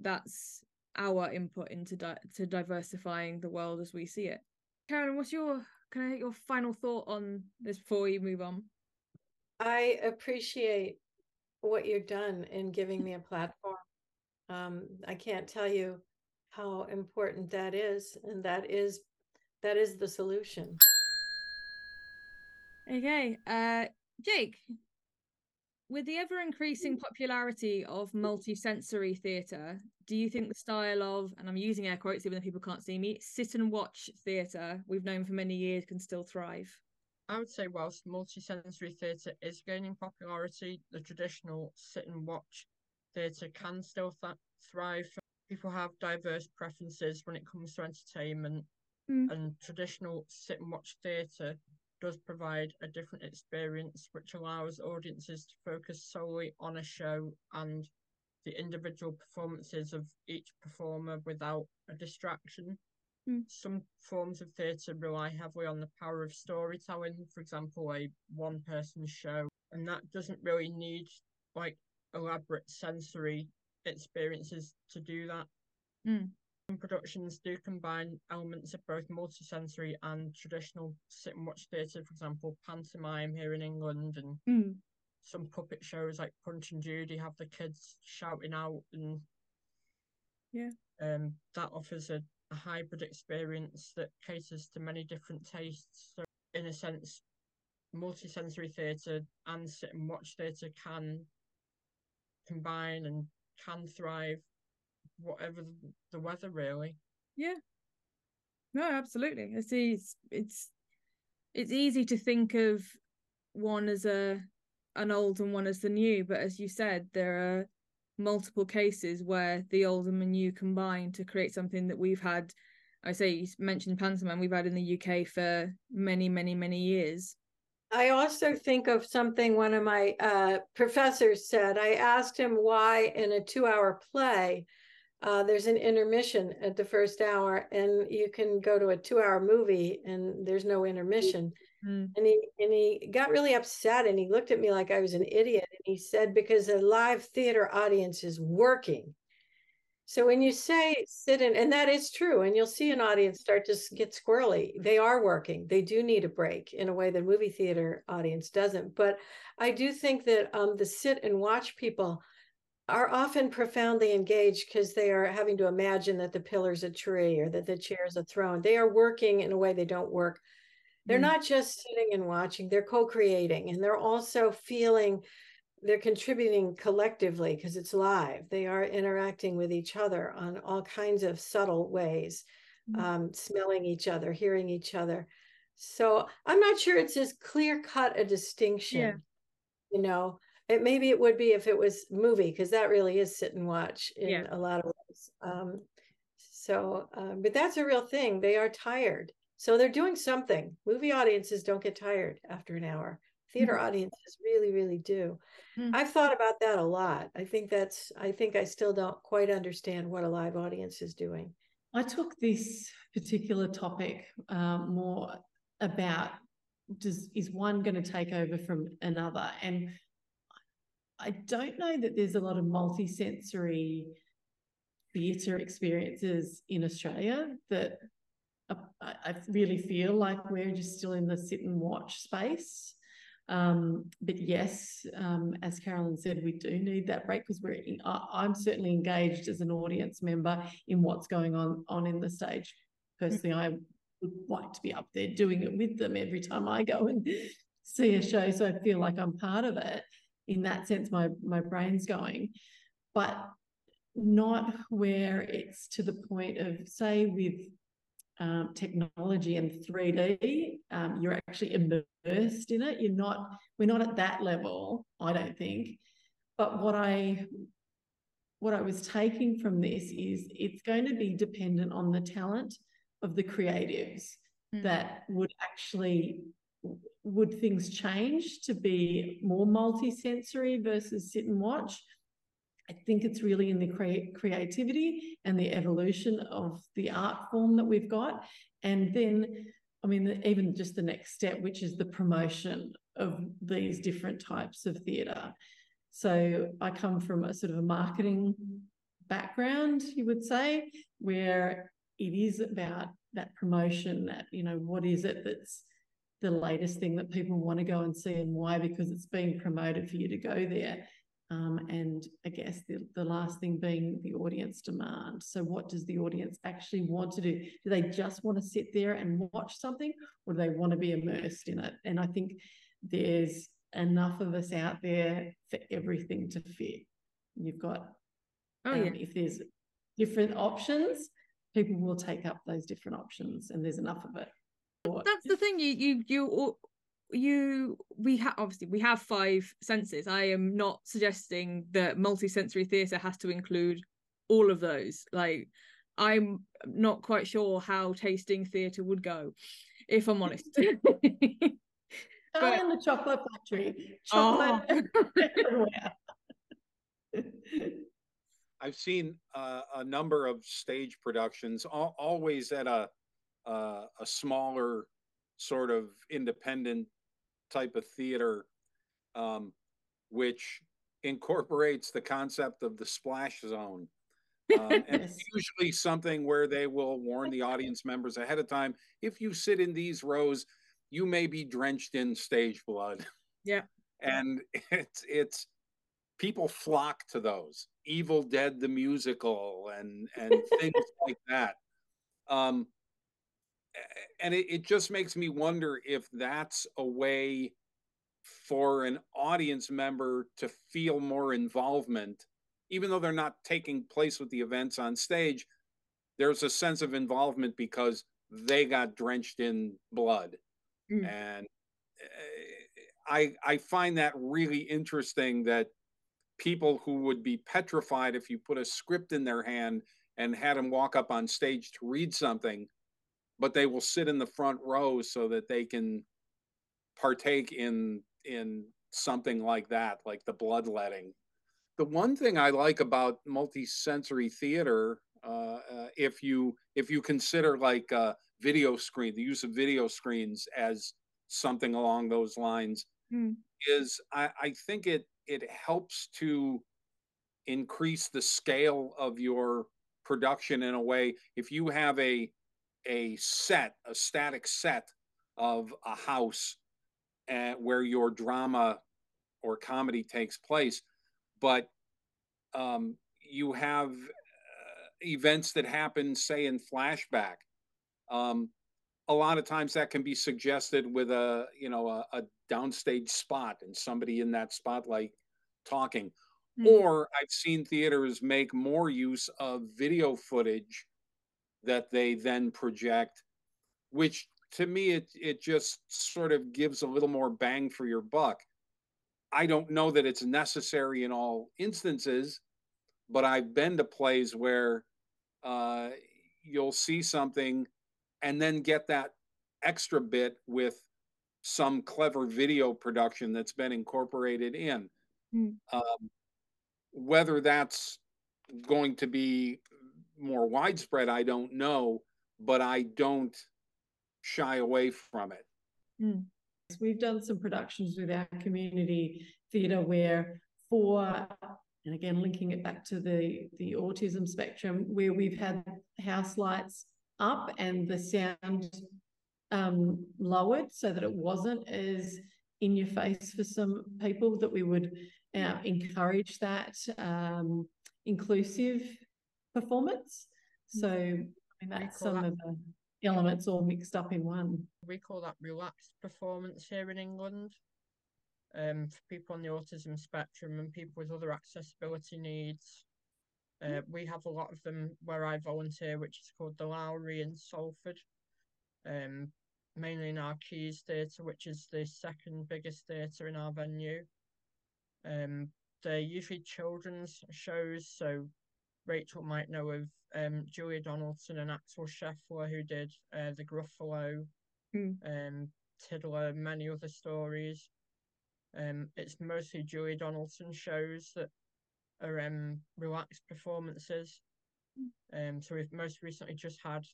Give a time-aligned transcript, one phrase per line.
[0.00, 0.62] that's
[0.96, 4.40] our input into di- to diversifying the world as we see it.
[4.88, 5.60] Karen what's your
[5.92, 8.62] can i get your final thought on this before we move on?
[9.58, 10.98] I appreciate
[11.60, 13.74] what you've done in giving me a platform.
[14.48, 16.00] Um, I can't tell you
[16.50, 19.00] how important that is, and that is
[19.62, 20.76] that is the solution.
[22.90, 23.84] okay uh
[24.24, 24.56] jake
[25.90, 31.48] with the ever increasing popularity of multi-sensory theatre, do you think the style of, and
[31.48, 35.04] I'm using air quotes even though people can't see me, sit and watch theatre we've
[35.04, 36.70] known for many years can still thrive?
[37.28, 42.68] I would say whilst multi-sensory theatre is gaining popularity, the traditional sit and watch
[43.14, 44.34] theatre can still th-
[44.72, 45.10] thrive.
[45.50, 48.64] People have diverse preferences when it comes to entertainment,
[49.10, 49.28] mm.
[49.32, 51.56] and traditional sit and watch theatre
[52.00, 57.88] does provide a different experience, which allows audiences to focus solely on a show and
[58.44, 62.78] the individual performances of each performer without a distraction.
[63.28, 63.42] Mm.
[63.48, 68.60] Some forms of theatre rely heavily on the power of storytelling, for example, a one
[68.60, 71.08] person show, and that doesn't really need
[71.56, 71.76] like
[72.14, 73.48] elaborate sensory
[73.86, 75.46] experiences to do that.
[76.06, 76.28] Mm.
[76.68, 82.12] Some productions do combine elements of both multisensory and traditional sit and watch theatre, for
[82.12, 84.74] example, pantomime here in England, and mm.
[85.22, 89.20] some puppet shows like Punch and Judy have the kids shouting out, and
[90.52, 90.70] yeah,
[91.02, 96.12] um, that offers a a hybrid experience that caters to many different tastes.
[96.16, 97.22] So, in a sense,
[97.94, 101.20] multisensory theatre and sit and watch theatre can
[102.46, 103.24] combine and
[103.64, 104.40] can thrive,
[105.20, 105.64] whatever
[106.12, 106.96] the weather, really.
[107.36, 107.54] Yeah.
[108.74, 109.54] No, absolutely.
[109.56, 109.92] I see.
[109.92, 110.70] It's it's
[111.54, 112.84] it's easy to think of
[113.52, 114.40] one as a
[114.96, 117.68] an old and one as the new, but as you said, there are
[118.20, 122.52] multiple cases where the old and the new combine to create something that we've had
[123.02, 127.34] I say you mentioned pantomime we've had in the UK for many many many years
[127.92, 131.76] I also think of something one of my uh, professors said.
[131.76, 134.66] I asked him why in a two hour play,
[135.22, 139.18] uh, there's an intermission at the first hour, and you can go to a two
[139.18, 141.52] hour movie and there's no intermission.
[141.86, 142.10] Mm.
[142.16, 145.14] And he and he got really upset and he looked at me like I was
[145.14, 145.66] an idiot.
[145.70, 149.14] And he said, because a live theater audience is working.
[150.10, 153.38] So when you say sit in, and that is true, and you'll see an audience
[153.38, 154.72] start to get squirrely.
[154.82, 155.68] They are working.
[155.68, 158.96] They do need a break in a way that movie theater audience doesn't.
[158.96, 159.20] But
[159.56, 162.20] I do think that um, the sit and watch people
[162.88, 167.38] are often profoundly engaged because they are having to imagine that the pillar's a tree
[167.38, 168.62] or that the chair is a throne.
[168.62, 170.40] They are working in a way they don't work
[171.06, 171.22] they're mm.
[171.22, 175.22] not just sitting and watching, they're co creating and they're also feeling
[175.82, 178.48] they're contributing collectively because it's live.
[178.50, 182.44] They are interacting with each other on all kinds of subtle ways,
[182.90, 183.02] mm.
[183.02, 185.26] um, smelling each other, hearing each other.
[185.76, 189.00] So I'm not sure it's as clear cut a distinction.
[189.00, 189.12] Yeah.
[189.90, 190.38] You know,
[190.68, 193.66] it maybe it would be if it was movie because that really is sit and
[193.66, 194.46] watch in yeah.
[194.50, 195.30] a lot of ways.
[195.42, 195.80] Um,
[196.36, 198.40] so, um, but that's a real thing.
[198.40, 199.32] They are tired.
[199.56, 200.76] So they're doing something.
[200.86, 203.18] Movie audiences don't get tired after an hour.
[203.52, 203.86] Theater mm-hmm.
[203.86, 205.38] audiences really, really do.
[205.78, 205.94] Mm-hmm.
[205.94, 207.30] I've thought about that a lot.
[207.36, 211.14] I think that's, I think I still don't quite understand what a live audience is
[211.14, 211.52] doing.
[211.94, 215.34] I took this particular topic um, more
[215.80, 216.30] about
[216.98, 219.50] does is one going to take over from another?
[219.62, 219.90] And
[221.18, 224.06] I don't know that there's a lot of multi-sensory
[225.12, 227.98] theatre experiences in Australia that
[229.02, 232.94] I really feel like we're just still in the sit and watch space.
[233.50, 237.72] Um, but yes, um, as Carolyn said, we do need that break because we're.
[237.72, 242.20] In, I, am certainly engaged as an audience member in what's going on on in
[242.20, 242.72] the stage.
[243.18, 243.70] Personally, I
[244.22, 247.28] would like to be up there doing it with them every time I go and
[247.82, 250.04] see a show, so I feel like I'm part of it.
[250.46, 252.50] In that sense, my my brain's going,
[253.14, 253.36] but
[254.14, 257.54] not where it's to the point of say with
[258.40, 263.00] um, technology and 3D, um, you're actually immersed in it.
[263.00, 265.98] You're not, we're not at that level, I don't think.
[266.58, 267.46] But what I
[268.60, 272.74] what I was taking from this is it's going to be dependent on the talent
[273.22, 274.36] of the creatives
[274.74, 274.82] mm.
[274.82, 276.42] that would actually
[277.24, 282.02] would things change to be more multi-sensory versus sit and watch
[282.90, 287.76] I think it's really in the cre- creativity and the evolution of the art form
[287.76, 288.42] that we've got.
[288.82, 289.46] And then,
[290.02, 294.86] I mean, even just the next step, which is the promotion of these different types
[294.86, 295.54] of theatre.
[296.10, 298.56] So I come from a sort of a marketing
[299.28, 305.24] background, you would say, where it is about that promotion, that, you know, what is
[305.24, 305.84] it that's
[306.42, 308.78] the latest thing that people want to go and see and why?
[308.78, 311.06] Because it's being promoted for you to go there.
[311.52, 315.42] Um, and I guess the, the last thing being the audience demand.
[315.42, 317.58] So, what does the audience actually want to do?
[317.84, 320.12] Do they just want to sit there and watch something,
[320.46, 321.94] or do they want to be immersed in it?
[322.04, 322.52] And I think
[323.02, 327.00] there's enough of us out there for everything to fit.
[327.56, 328.06] You've got,
[328.84, 329.10] Oh um, yeah.
[329.14, 329.60] if there's
[330.16, 331.30] different options,
[331.74, 334.48] people will take up those different options, and there's enough of it.
[335.24, 335.80] That's the thing.
[335.80, 336.78] You you you all-
[337.32, 340.26] you we have obviously we have five senses.
[340.26, 344.00] I am not suggesting that multisensory theatre has to include
[344.48, 345.24] all of those.
[345.32, 345.68] Like
[346.18, 349.54] I'm not quite sure how tasting theatre would go,
[350.08, 350.68] if I'm honest.
[350.74, 350.98] Charlie
[352.54, 354.80] but- and the Chocolate Factory, Oh.
[354.88, 356.12] chocolate everywhere.
[358.82, 363.08] I've seen uh, a number of stage productions, al- always at a
[363.66, 365.04] uh, a smaller
[365.58, 367.06] sort of independent
[367.70, 368.66] type of theater,
[369.34, 369.72] um,
[370.30, 370.80] which
[371.22, 374.08] incorporates the concept of the splash zone.
[374.78, 378.94] Um, and it's usually something where they will warn the audience members ahead of time
[379.22, 380.64] if you sit in these rows,
[381.10, 383.26] you may be drenched in stage blood.
[383.64, 383.82] Yeah.
[384.22, 385.66] And it's it's
[386.38, 387.88] people flock to those.
[388.06, 391.76] Evil Dead the musical and and things like that.
[392.48, 392.86] Um
[394.40, 397.72] and it, it just makes me wonder if that's a way
[398.42, 402.46] for an audience member to feel more involvement
[402.90, 405.66] even though they're not taking place with the events on stage
[406.38, 410.56] there's a sense of involvement because they got drenched in blood
[411.10, 411.26] Mm.
[411.28, 411.66] and
[412.22, 415.88] uh, i i find that really interesting that
[416.58, 420.02] people who would be petrified if you put a script in their hand
[420.38, 422.86] and had them walk up on stage to read something
[423.60, 426.24] but they will sit in the front row so that they can
[427.16, 431.34] partake in in something like that like the bloodletting
[431.98, 437.78] the one thing i like about multisensory theater uh, uh, if you if you consider
[437.78, 441.14] like uh, video screen the use of video screens as
[441.48, 443.52] something along those lines Hmm.
[443.88, 446.82] is I, I think it it helps to
[447.66, 449.86] increase the scale of your
[450.24, 452.50] production in a way if you have a
[453.06, 455.08] a set a static set
[455.56, 456.76] of a house
[457.50, 458.98] uh, where your drama
[459.62, 461.02] or comedy takes place.
[461.60, 461.88] But
[462.74, 463.16] um,
[463.48, 467.56] you have uh, events that happen say in flashback.
[468.30, 468.70] Um,
[469.28, 473.28] a lot of times that can be suggested with a you know a, a downstage
[473.28, 475.30] spot and somebody in that spotlight
[475.84, 476.30] talking.
[476.78, 476.86] Hmm.
[476.86, 481.04] or i've seen theaters make more use of video footage
[481.84, 483.42] that they then project
[484.10, 488.20] which to me it it just sort of gives a little more bang for your
[488.20, 488.60] buck
[489.52, 492.60] i don't know that it's necessary in all instances
[493.28, 495.04] but i've been to plays where
[495.62, 496.08] uh,
[496.62, 497.86] you'll see something
[498.42, 499.32] and then get that
[499.82, 501.02] extra bit with
[501.62, 505.08] some clever video production that's been incorporated in.
[505.52, 505.70] Hmm.
[505.92, 506.30] Um,
[507.12, 508.18] whether that's
[508.86, 509.80] going to be
[510.40, 512.22] more widespread, I don't know,
[512.58, 513.56] but I don't
[514.42, 515.64] shy away from it.
[517.00, 521.46] We've done some productions with our community theatre where for,
[522.04, 525.84] and again, linking it back to the, the autism spectrum, where we've had
[526.24, 527.06] house lights
[527.38, 528.90] up and the sound
[529.70, 532.38] um, lowered so that it wasn't as
[532.80, 535.16] in your face for some people, that we would
[535.54, 537.86] uh, encourage that um,
[538.26, 539.02] inclusive
[539.74, 540.48] performance.
[540.86, 544.86] So, I mean, that's some of the elements all mixed up in one.
[545.06, 547.74] We call that relaxed performance here in England.
[548.72, 553.04] Um, for people on the autism spectrum and people with other accessibility needs.
[553.84, 557.42] Uh, we have a lot of them where I volunteer, which is called the Lowry
[557.42, 558.18] in Salford.
[559.08, 559.48] Um,
[559.96, 564.24] mainly in our Quays Theatre, which is the second biggest theatre in our venue.
[565.28, 565.68] Um,
[566.02, 568.46] they're usually children's shows, so
[569.10, 574.46] Rachel might know of um, Julia Donaldson and Axel Scheffler, who did uh, The Gruffalo,
[574.92, 575.12] Hmm.
[575.24, 575.68] um,
[576.00, 577.90] Tiddler, many other stories.
[578.76, 581.48] Um, it's mostly Julia Donaldson shows that
[582.22, 584.40] are um, relaxed performances.
[585.32, 587.04] Um, so we've most recently just had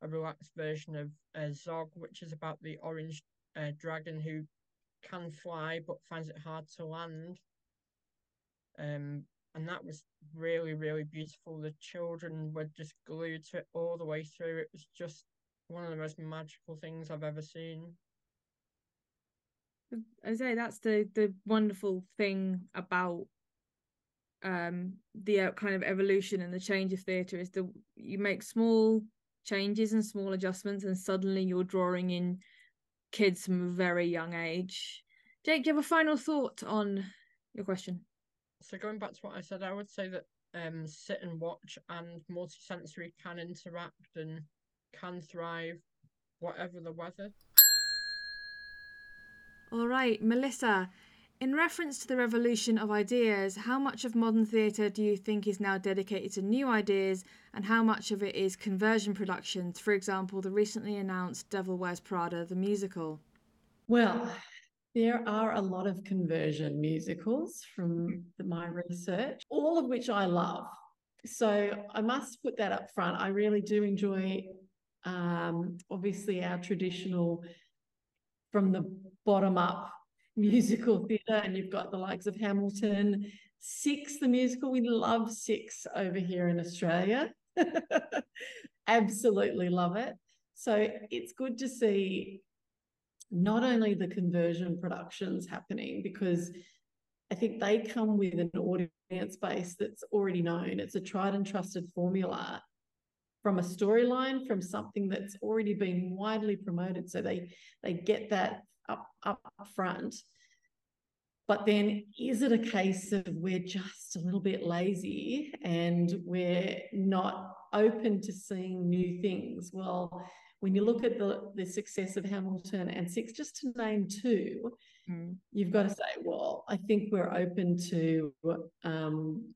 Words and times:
a 0.00 0.08
relaxed 0.08 0.52
version 0.56 0.94
of 0.94 1.10
uh, 1.34 1.52
Zog, 1.52 1.90
which 1.94 2.22
is 2.22 2.32
about 2.32 2.58
the 2.62 2.76
orange 2.82 3.22
uh, 3.56 3.72
dragon 3.76 4.20
who 4.20 4.42
can 5.02 5.30
fly 5.30 5.80
but 5.84 6.02
finds 6.08 6.28
it 6.28 6.38
hard 6.38 6.68
to 6.76 6.84
land. 6.84 7.40
Um, 8.78 9.24
and 9.54 9.68
that 9.68 9.84
was 9.84 10.04
really, 10.34 10.74
really 10.74 11.04
beautiful. 11.04 11.58
The 11.58 11.74
children 11.80 12.52
were 12.54 12.68
just 12.76 12.94
glued 13.06 13.44
to 13.50 13.58
it 13.58 13.66
all 13.74 13.96
the 13.96 14.04
way 14.04 14.24
through. 14.24 14.58
It 14.58 14.68
was 14.72 14.86
just 14.96 15.24
one 15.68 15.84
of 15.84 15.90
the 15.90 15.96
most 15.96 16.18
magical 16.18 16.76
things 16.76 17.10
I've 17.10 17.22
ever 17.22 17.42
seen. 17.42 17.92
I 20.24 20.34
say 20.34 20.54
that's 20.54 20.78
the 20.78 21.06
the 21.14 21.34
wonderful 21.44 22.02
thing 22.16 22.62
about 22.74 23.26
um 24.42 24.94
the 25.14 25.40
uh, 25.40 25.50
kind 25.52 25.74
of 25.74 25.82
evolution 25.82 26.40
and 26.40 26.52
the 26.52 26.58
change 26.58 26.92
of 26.94 27.00
theatre 27.00 27.38
is 27.38 27.50
that 27.50 27.68
you 27.94 28.18
make 28.18 28.42
small 28.42 29.02
changes 29.44 29.92
and 29.92 30.04
small 30.04 30.32
adjustments 30.32 30.84
and 30.84 30.96
suddenly 30.96 31.42
you're 31.42 31.62
drawing 31.62 32.10
in 32.10 32.38
kids 33.12 33.44
from 33.44 33.68
a 33.68 33.70
very 33.70 34.06
young 34.06 34.32
age 34.32 35.04
Jake, 35.44 35.64
do 35.64 35.70
you 35.70 35.76
have 35.76 35.84
a 35.84 35.88
final 35.88 36.16
thought 36.16 36.62
on 36.62 37.04
your 37.52 37.64
question? 37.64 38.00
So 38.62 38.78
going 38.78 38.98
back 38.98 39.12
to 39.12 39.18
what 39.22 39.36
I 39.36 39.40
said, 39.40 39.62
I 39.62 39.72
would 39.72 39.90
say 39.90 40.08
that 40.08 40.24
um, 40.54 40.86
sit 40.86 41.18
and 41.22 41.40
watch 41.40 41.78
and 41.88 42.20
multisensory 42.30 43.12
can 43.22 43.38
interact 43.38 44.16
and 44.16 44.40
can 44.98 45.20
thrive, 45.20 45.80
whatever 46.40 46.80
the 46.80 46.92
weather. 46.92 47.30
All 49.72 49.88
right, 49.88 50.22
Melissa. 50.22 50.90
In 51.40 51.56
reference 51.56 51.98
to 51.98 52.06
the 52.06 52.16
revolution 52.16 52.78
of 52.78 52.92
ideas, 52.92 53.56
how 53.56 53.78
much 53.78 54.04
of 54.04 54.14
modern 54.14 54.46
theatre 54.46 54.88
do 54.88 55.02
you 55.02 55.16
think 55.16 55.48
is 55.48 55.58
now 55.58 55.76
dedicated 55.76 56.32
to 56.34 56.42
new 56.42 56.68
ideas, 56.68 57.24
and 57.52 57.64
how 57.64 57.82
much 57.82 58.12
of 58.12 58.22
it 58.22 58.36
is 58.36 58.54
conversion 58.54 59.12
productions? 59.12 59.80
For 59.80 59.92
example, 59.92 60.40
the 60.40 60.50
recently 60.50 60.96
announced 60.96 61.50
Devil 61.50 61.78
Wears 61.78 61.98
Prada, 61.98 62.44
the 62.44 62.54
musical. 62.54 63.18
Well, 63.88 64.30
there 64.94 65.26
are 65.26 65.54
a 65.54 65.60
lot 65.60 65.86
of 65.86 66.04
conversion 66.04 66.80
musicals 66.80 67.62
from 67.74 68.24
my 68.44 68.66
research, 68.66 69.42
all 69.48 69.78
of 69.78 69.86
which 69.86 70.10
I 70.10 70.26
love. 70.26 70.66
So 71.24 71.70
I 71.94 72.00
must 72.00 72.42
put 72.42 72.58
that 72.58 72.72
up 72.72 72.90
front. 72.94 73.20
I 73.20 73.28
really 73.28 73.60
do 73.60 73.84
enjoy, 73.84 74.44
um, 75.04 75.78
obviously, 75.90 76.44
our 76.44 76.58
traditional 76.58 77.42
from 78.50 78.70
the 78.70 78.84
bottom 79.24 79.56
up 79.56 79.90
musical 80.36 81.06
theatre, 81.06 81.40
and 81.42 81.56
you've 81.56 81.70
got 81.70 81.90
the 81.90 81.98
likes 81.98 82.26
of 82.26 82.36
Hamilton, 82.36 83.30
Six, 83.60 84.18
the 84.18 84.26
musical. 84.28 84.72
We 84.72 84.80
love 84.80 85.32
Six 85.32 85.86
over 85.94 86.18
here 86.18 86.48
in 86.48 86.58
Australia. 86.58 87.32
Absolutely 88.88 89.68
love 89.68 89.96
it. 89.96 90.14
So 90.54 90.88
it's 91.10 91.32
good 91.32 91.58
to 91.58 91.68
see 91.68 92.40
not 93.32 93.64
only 93.64 93.94
the 93.94 94.08
conversion 94.08 94.78
productions 94.78 95.48
happening 95.48 96.02
because 96.02 96.50
I 97.30 97.34
think 97.34 97.60
they 97.60 97.78
come 97.78 98.18
with 98.18 98.38
an 98.38 98.50
audience 98.58 99.36
base 99.36 99.74
that's 99.78 100.04
already 100.12 100.42
known. 100.42 100.78
It's 100.78 100.96
a 100.96 101.00
tried 101.00 101.34
and 101.34 101.46
trusted 101.46 101.88
formula 101.94 102.62
from 103.42 103.58
a 103.58 103.62
storyline, 103.62 104.46
from 104.46 104.60
something 104.60 105.08
that's 105.08 105.36
already 105.42 105.72
been 105.72 106.14
widely 106.14 106.56
promoted. 106.56 107.10
So 107.10 107.22
they 107.22 107.50
they 107.82 107.94
get 107.94 108.28
that 108.30 108.64
up 108.86 109.08
up 109.24 109.40
front. 109.74 110.14
But 111.48 111.64
then 111.64 112.04
is 112.20 112.42
it 112.42 112.52
a 112.52 112.58
case 112.58 113.12
of 113.12 113.24
we're 113.28 113.58
just 113.58 114.16
a 114.16 114.20
little 114.20 114.40
bit 114.40 114.62
lazy 114.62 115.52
and 115.62 116.14
we're 116.24 116.78
not 116.92 117.54
open 117.72 118.20
to 118.20 118.32
seeing 118.32 118.88
new 118.88 119.20
things? 119.22 119.70
Well, 119.72 120.22
when 120.62 120.76
you 120.76 120.84
look 120.84 121.02
at 121.02 121.18
the, 121.18 121.50
the 121.56 121.66
success 121.66 122.16
of 122.16 122.24
Hamilton 122.24 122.88
and 122.88 123.10
Six, 123.10 123.32
just 123.32 123.56
to 123.56 123.72
name 123.76 124.06
two, 124.06 124.70
mm. 125.10 125.34
you've 125.50 125.72
got 125.72 125.82
to 125.82 125.90
say, 125.90 126.22
well, 126.22 126.64
I 126.68 126.76
think 126.76 127.08
we're 127.10 127.34
open 127.34 127.76
to 127.90 128.32
um, 128.84 129.52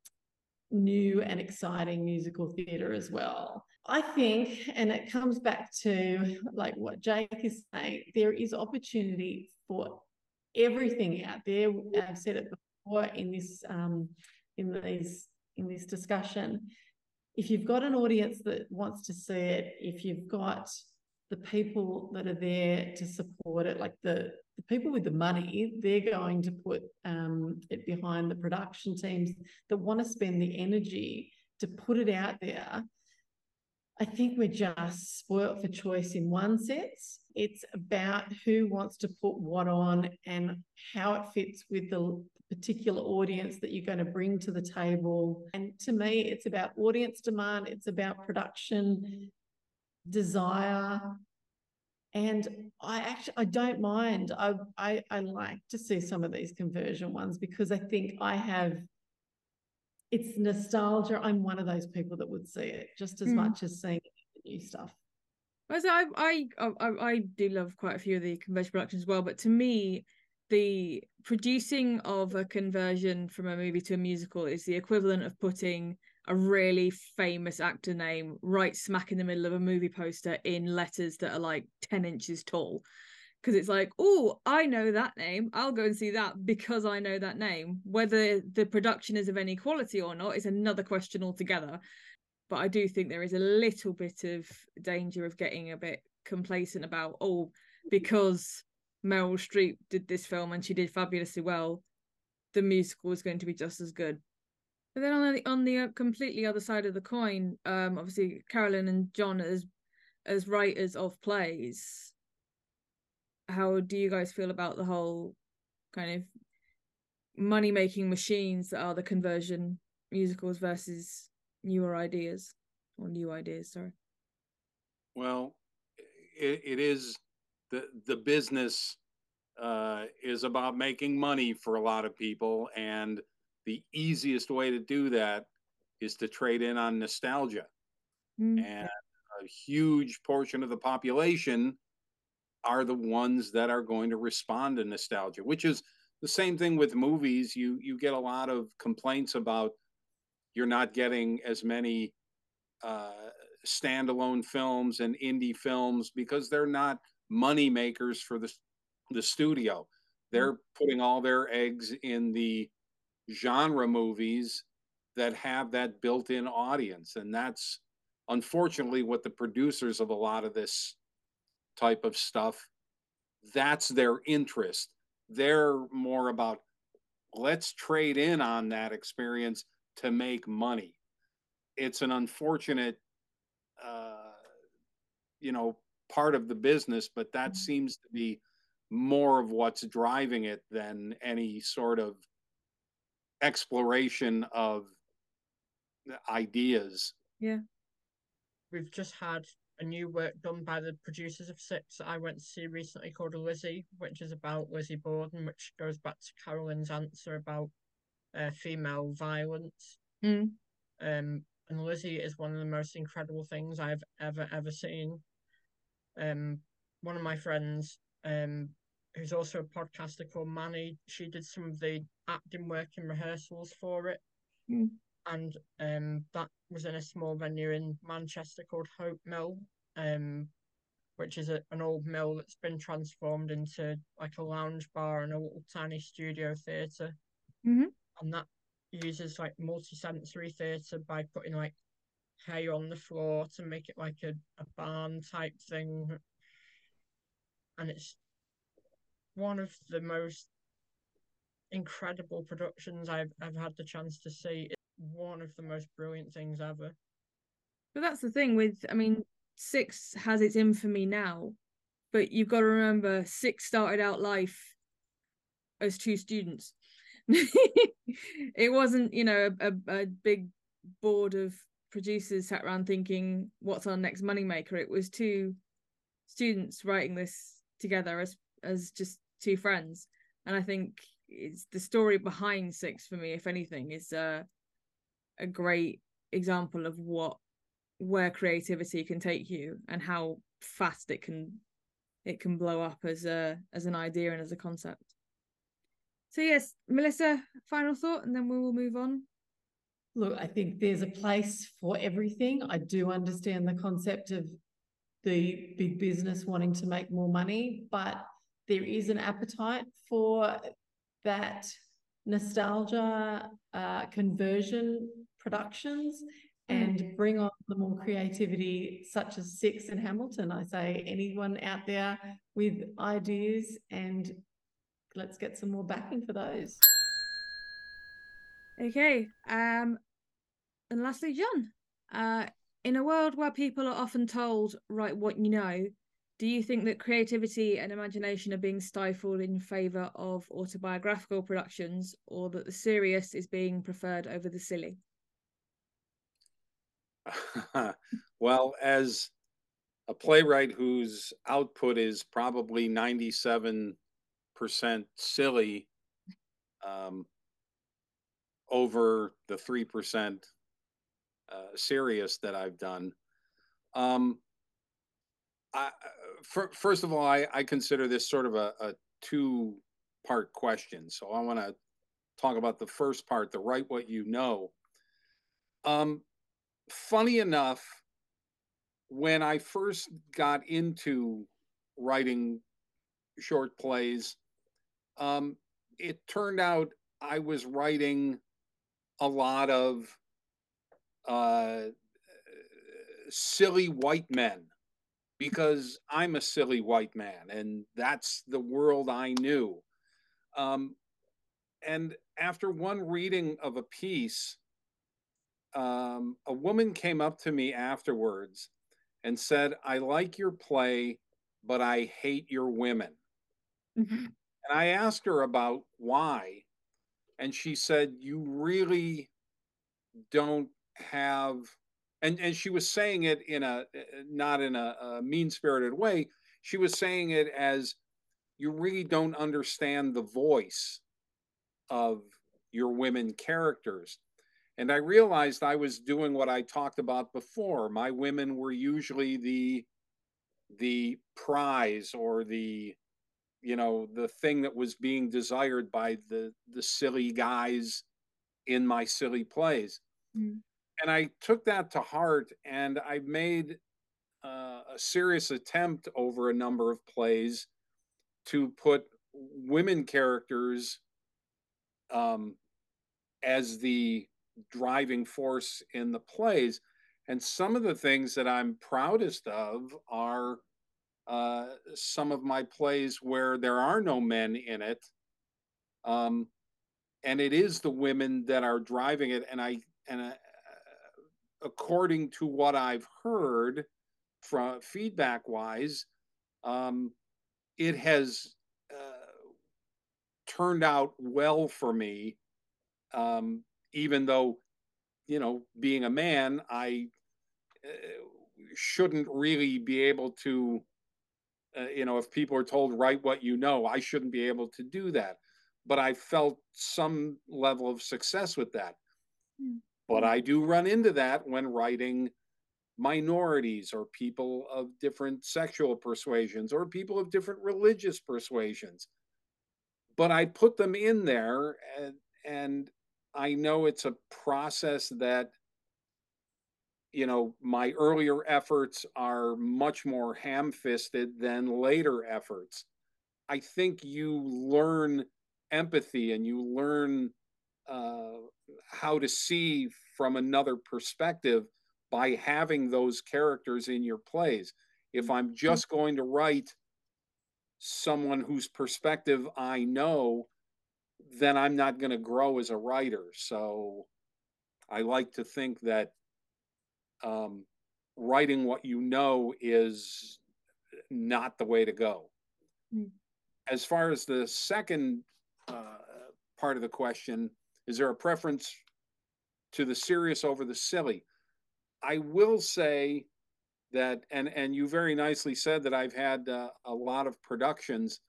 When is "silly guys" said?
446.83-448.03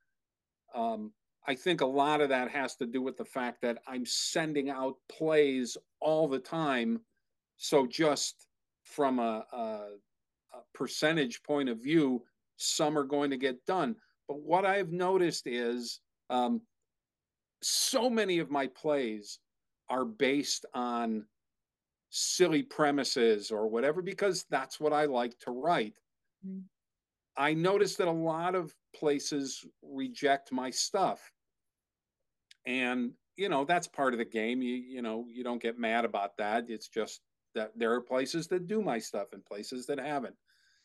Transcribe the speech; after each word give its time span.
Um, 0.76 1.12
I 1.48 1.56
think 1.56 1.82
a 1.82 1.86
lot 1.86 2.22
of 2.22 2.30
that 2.30 2.52
has 2.52 2.76
to 2.76 2.86
do 2.86 3.02
with 3.02 3.18
the 3.18 3.26
fact 3.26 3.62
that 3.62 3.78
I'm 3.88 4.06
sending 4.06 4.70
out 4.70 4.96
plays 5.10 5.78
all 6.02 6.28
the 6.28 6.40
time. 6.40 7.00
So 7.56 7.88
just 7.88 8.48
from 8.84 9.20
a, 9.20 9.46
a, 9.54 9.58
a 9.58 10.60
percentage 10.74 11.42
point 11.44 11.70
of 11.70 11.82
view, 11.82 12.22
some 12.58 12.98
are 12.98 13.06
going 13.06 13.30
to 13.30 13.38
get 13.38 13.66
done. 13.66 13.96
But 14.28 14.42
what 14.42 14.66
I've 14.66 14.92
noticed 14.92 15.48
is 15.48 16.02
um, 16.30 16.62
so 17.64 18.10
many 18.10 18.40
of 18.40 18.52
my 18.52 18.68
plays 18.68 19.40
are 19.90 20.06
based 20.06 20.66
on 20.74 21.26
silly 22.10 22.64
premises 22.64 23.52
or 23.52 23.68
whatever 23.68 24.02
because 24.02 24.46
that's 24.50 24.80
what 24.80 24.94
I 24.94 25.06
like 25.06 25.38
to 25.40 25.52
write. 25.52 25.96
Mm-hmm. 26.46 26.60
I 27.38 27.54
noticed 27.54 28.00
that 28.00 28.08
a 28.08 28.12
lot 28.12 28.56
of 28.56 28.74
places 28.96 29.64
reject 29.84 30.52
my 30.52 30.70
stuff. 30.70 31.32
And 32.66 33.12
you 33.36 33.50
know, 33.50 33.66
that's 33.66 33.88
part 33.88 34.14
of 34.14 34.18
the 34.18 34.26
game. 34.26 34.62
You 34.62 34.76
you 34.76 35.02
know, 35.02 35.26
you 35.30 35.44
don't 35.44 35.62
get 35.62 35.78
mad 35.78 36.06
about 36.06 36.38
that. 36.38 36.66
It's 36.70 36.88
just 36.88 37.22
that 37.54 37.72
there 37.76 37.94
are 37.94 38.02
places 38.02 38.48
that 38.48 38.68
do 38.68 38.82
my 38.82 39.00
stuff 39.00 39.28
and 39.34 39.46
places 39.46 39.86
that 39.86 40.00
haven't. 40.00 40.36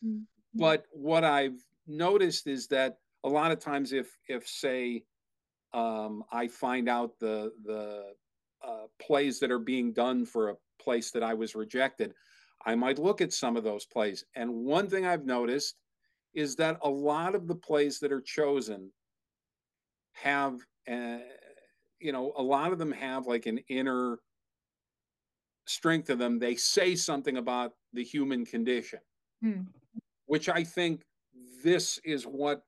Mm-hmm. 0.05 0.23
But 0.53 0.85
what 0.91 1.23
I've 1.23 1.63
noticed 1.87 2.47
is 2.47 2.67
that 2.67 2.97
a 3.23 3.29
lot 3.29 3.51
of 3.51 3.59
times, 3.59 3.91
if 3.91 4.15
if 4.27 4.47
say 4.47 5.03
um, 5.73 6.23
I 6.31 6.47
find 6.47 6.87
out 6.87 7.17
the 7.19 7.53
the 7.65 8.13
uh, 8.63 8.85
plays 9.01 9.39
that 9.39 9.51
are 9.51 9.59
being 9.59 9.93
done 9.93 10.25
for 10.25 10.49
a 10.49 10.55
place 10.81 11.11
that 11.11 11.23
I 11.23 11.33
was 11.33 11.55
rejected, 11.55 12.13
I 12.65 12.75
might 12.75 12.99
look 12.99 13.21
at 13.21 13.33
some 13.33 13.57
of 13.57 13.63
those 13.63 13.85
plays. 13.85 14.23
And 14.35 14.51
one 14.53 14.89
thing 14.89 15.05
I've 15.05 15.25
noticed 15.25 15.75
is 16.33 16.55
that 16.55 16.79
a 16.81 16.89
lot 16.89 17.35
of 17.35 17.47
the 17.47 17.55
plays 17.55 17.99
that 17.99 18.11
are 18.11 18.21
chosen 18.21 18.91
have, 20.13 20.59
uh, 20.89 21.19
you 21.99 22.11
know, 22.11 22.33
a 22.37 22.41
lot 22.41 22.71
of 22.71 22.79
them 22.79 22.91
have 22.91 23.27
like 23.27 23.45
an 23.45 23.59
inner 23.69 24.19
strength 25.65 26.09
of 26.09 26.19
them, 26.19 26.39
they 26.39 26.55
say 26.55 26.95
something 26.95 27.37
about 27.37 27.73
the 27.93 28.03
human 28.03 28.45
condition, 28.45 28.99
hmm. 29.41 29.61
which 30.25 30.49
I 30.49 30.63
think 30.63 31.03
this 31.63 31.99
is 32.03 32.23
what 32.23 32.63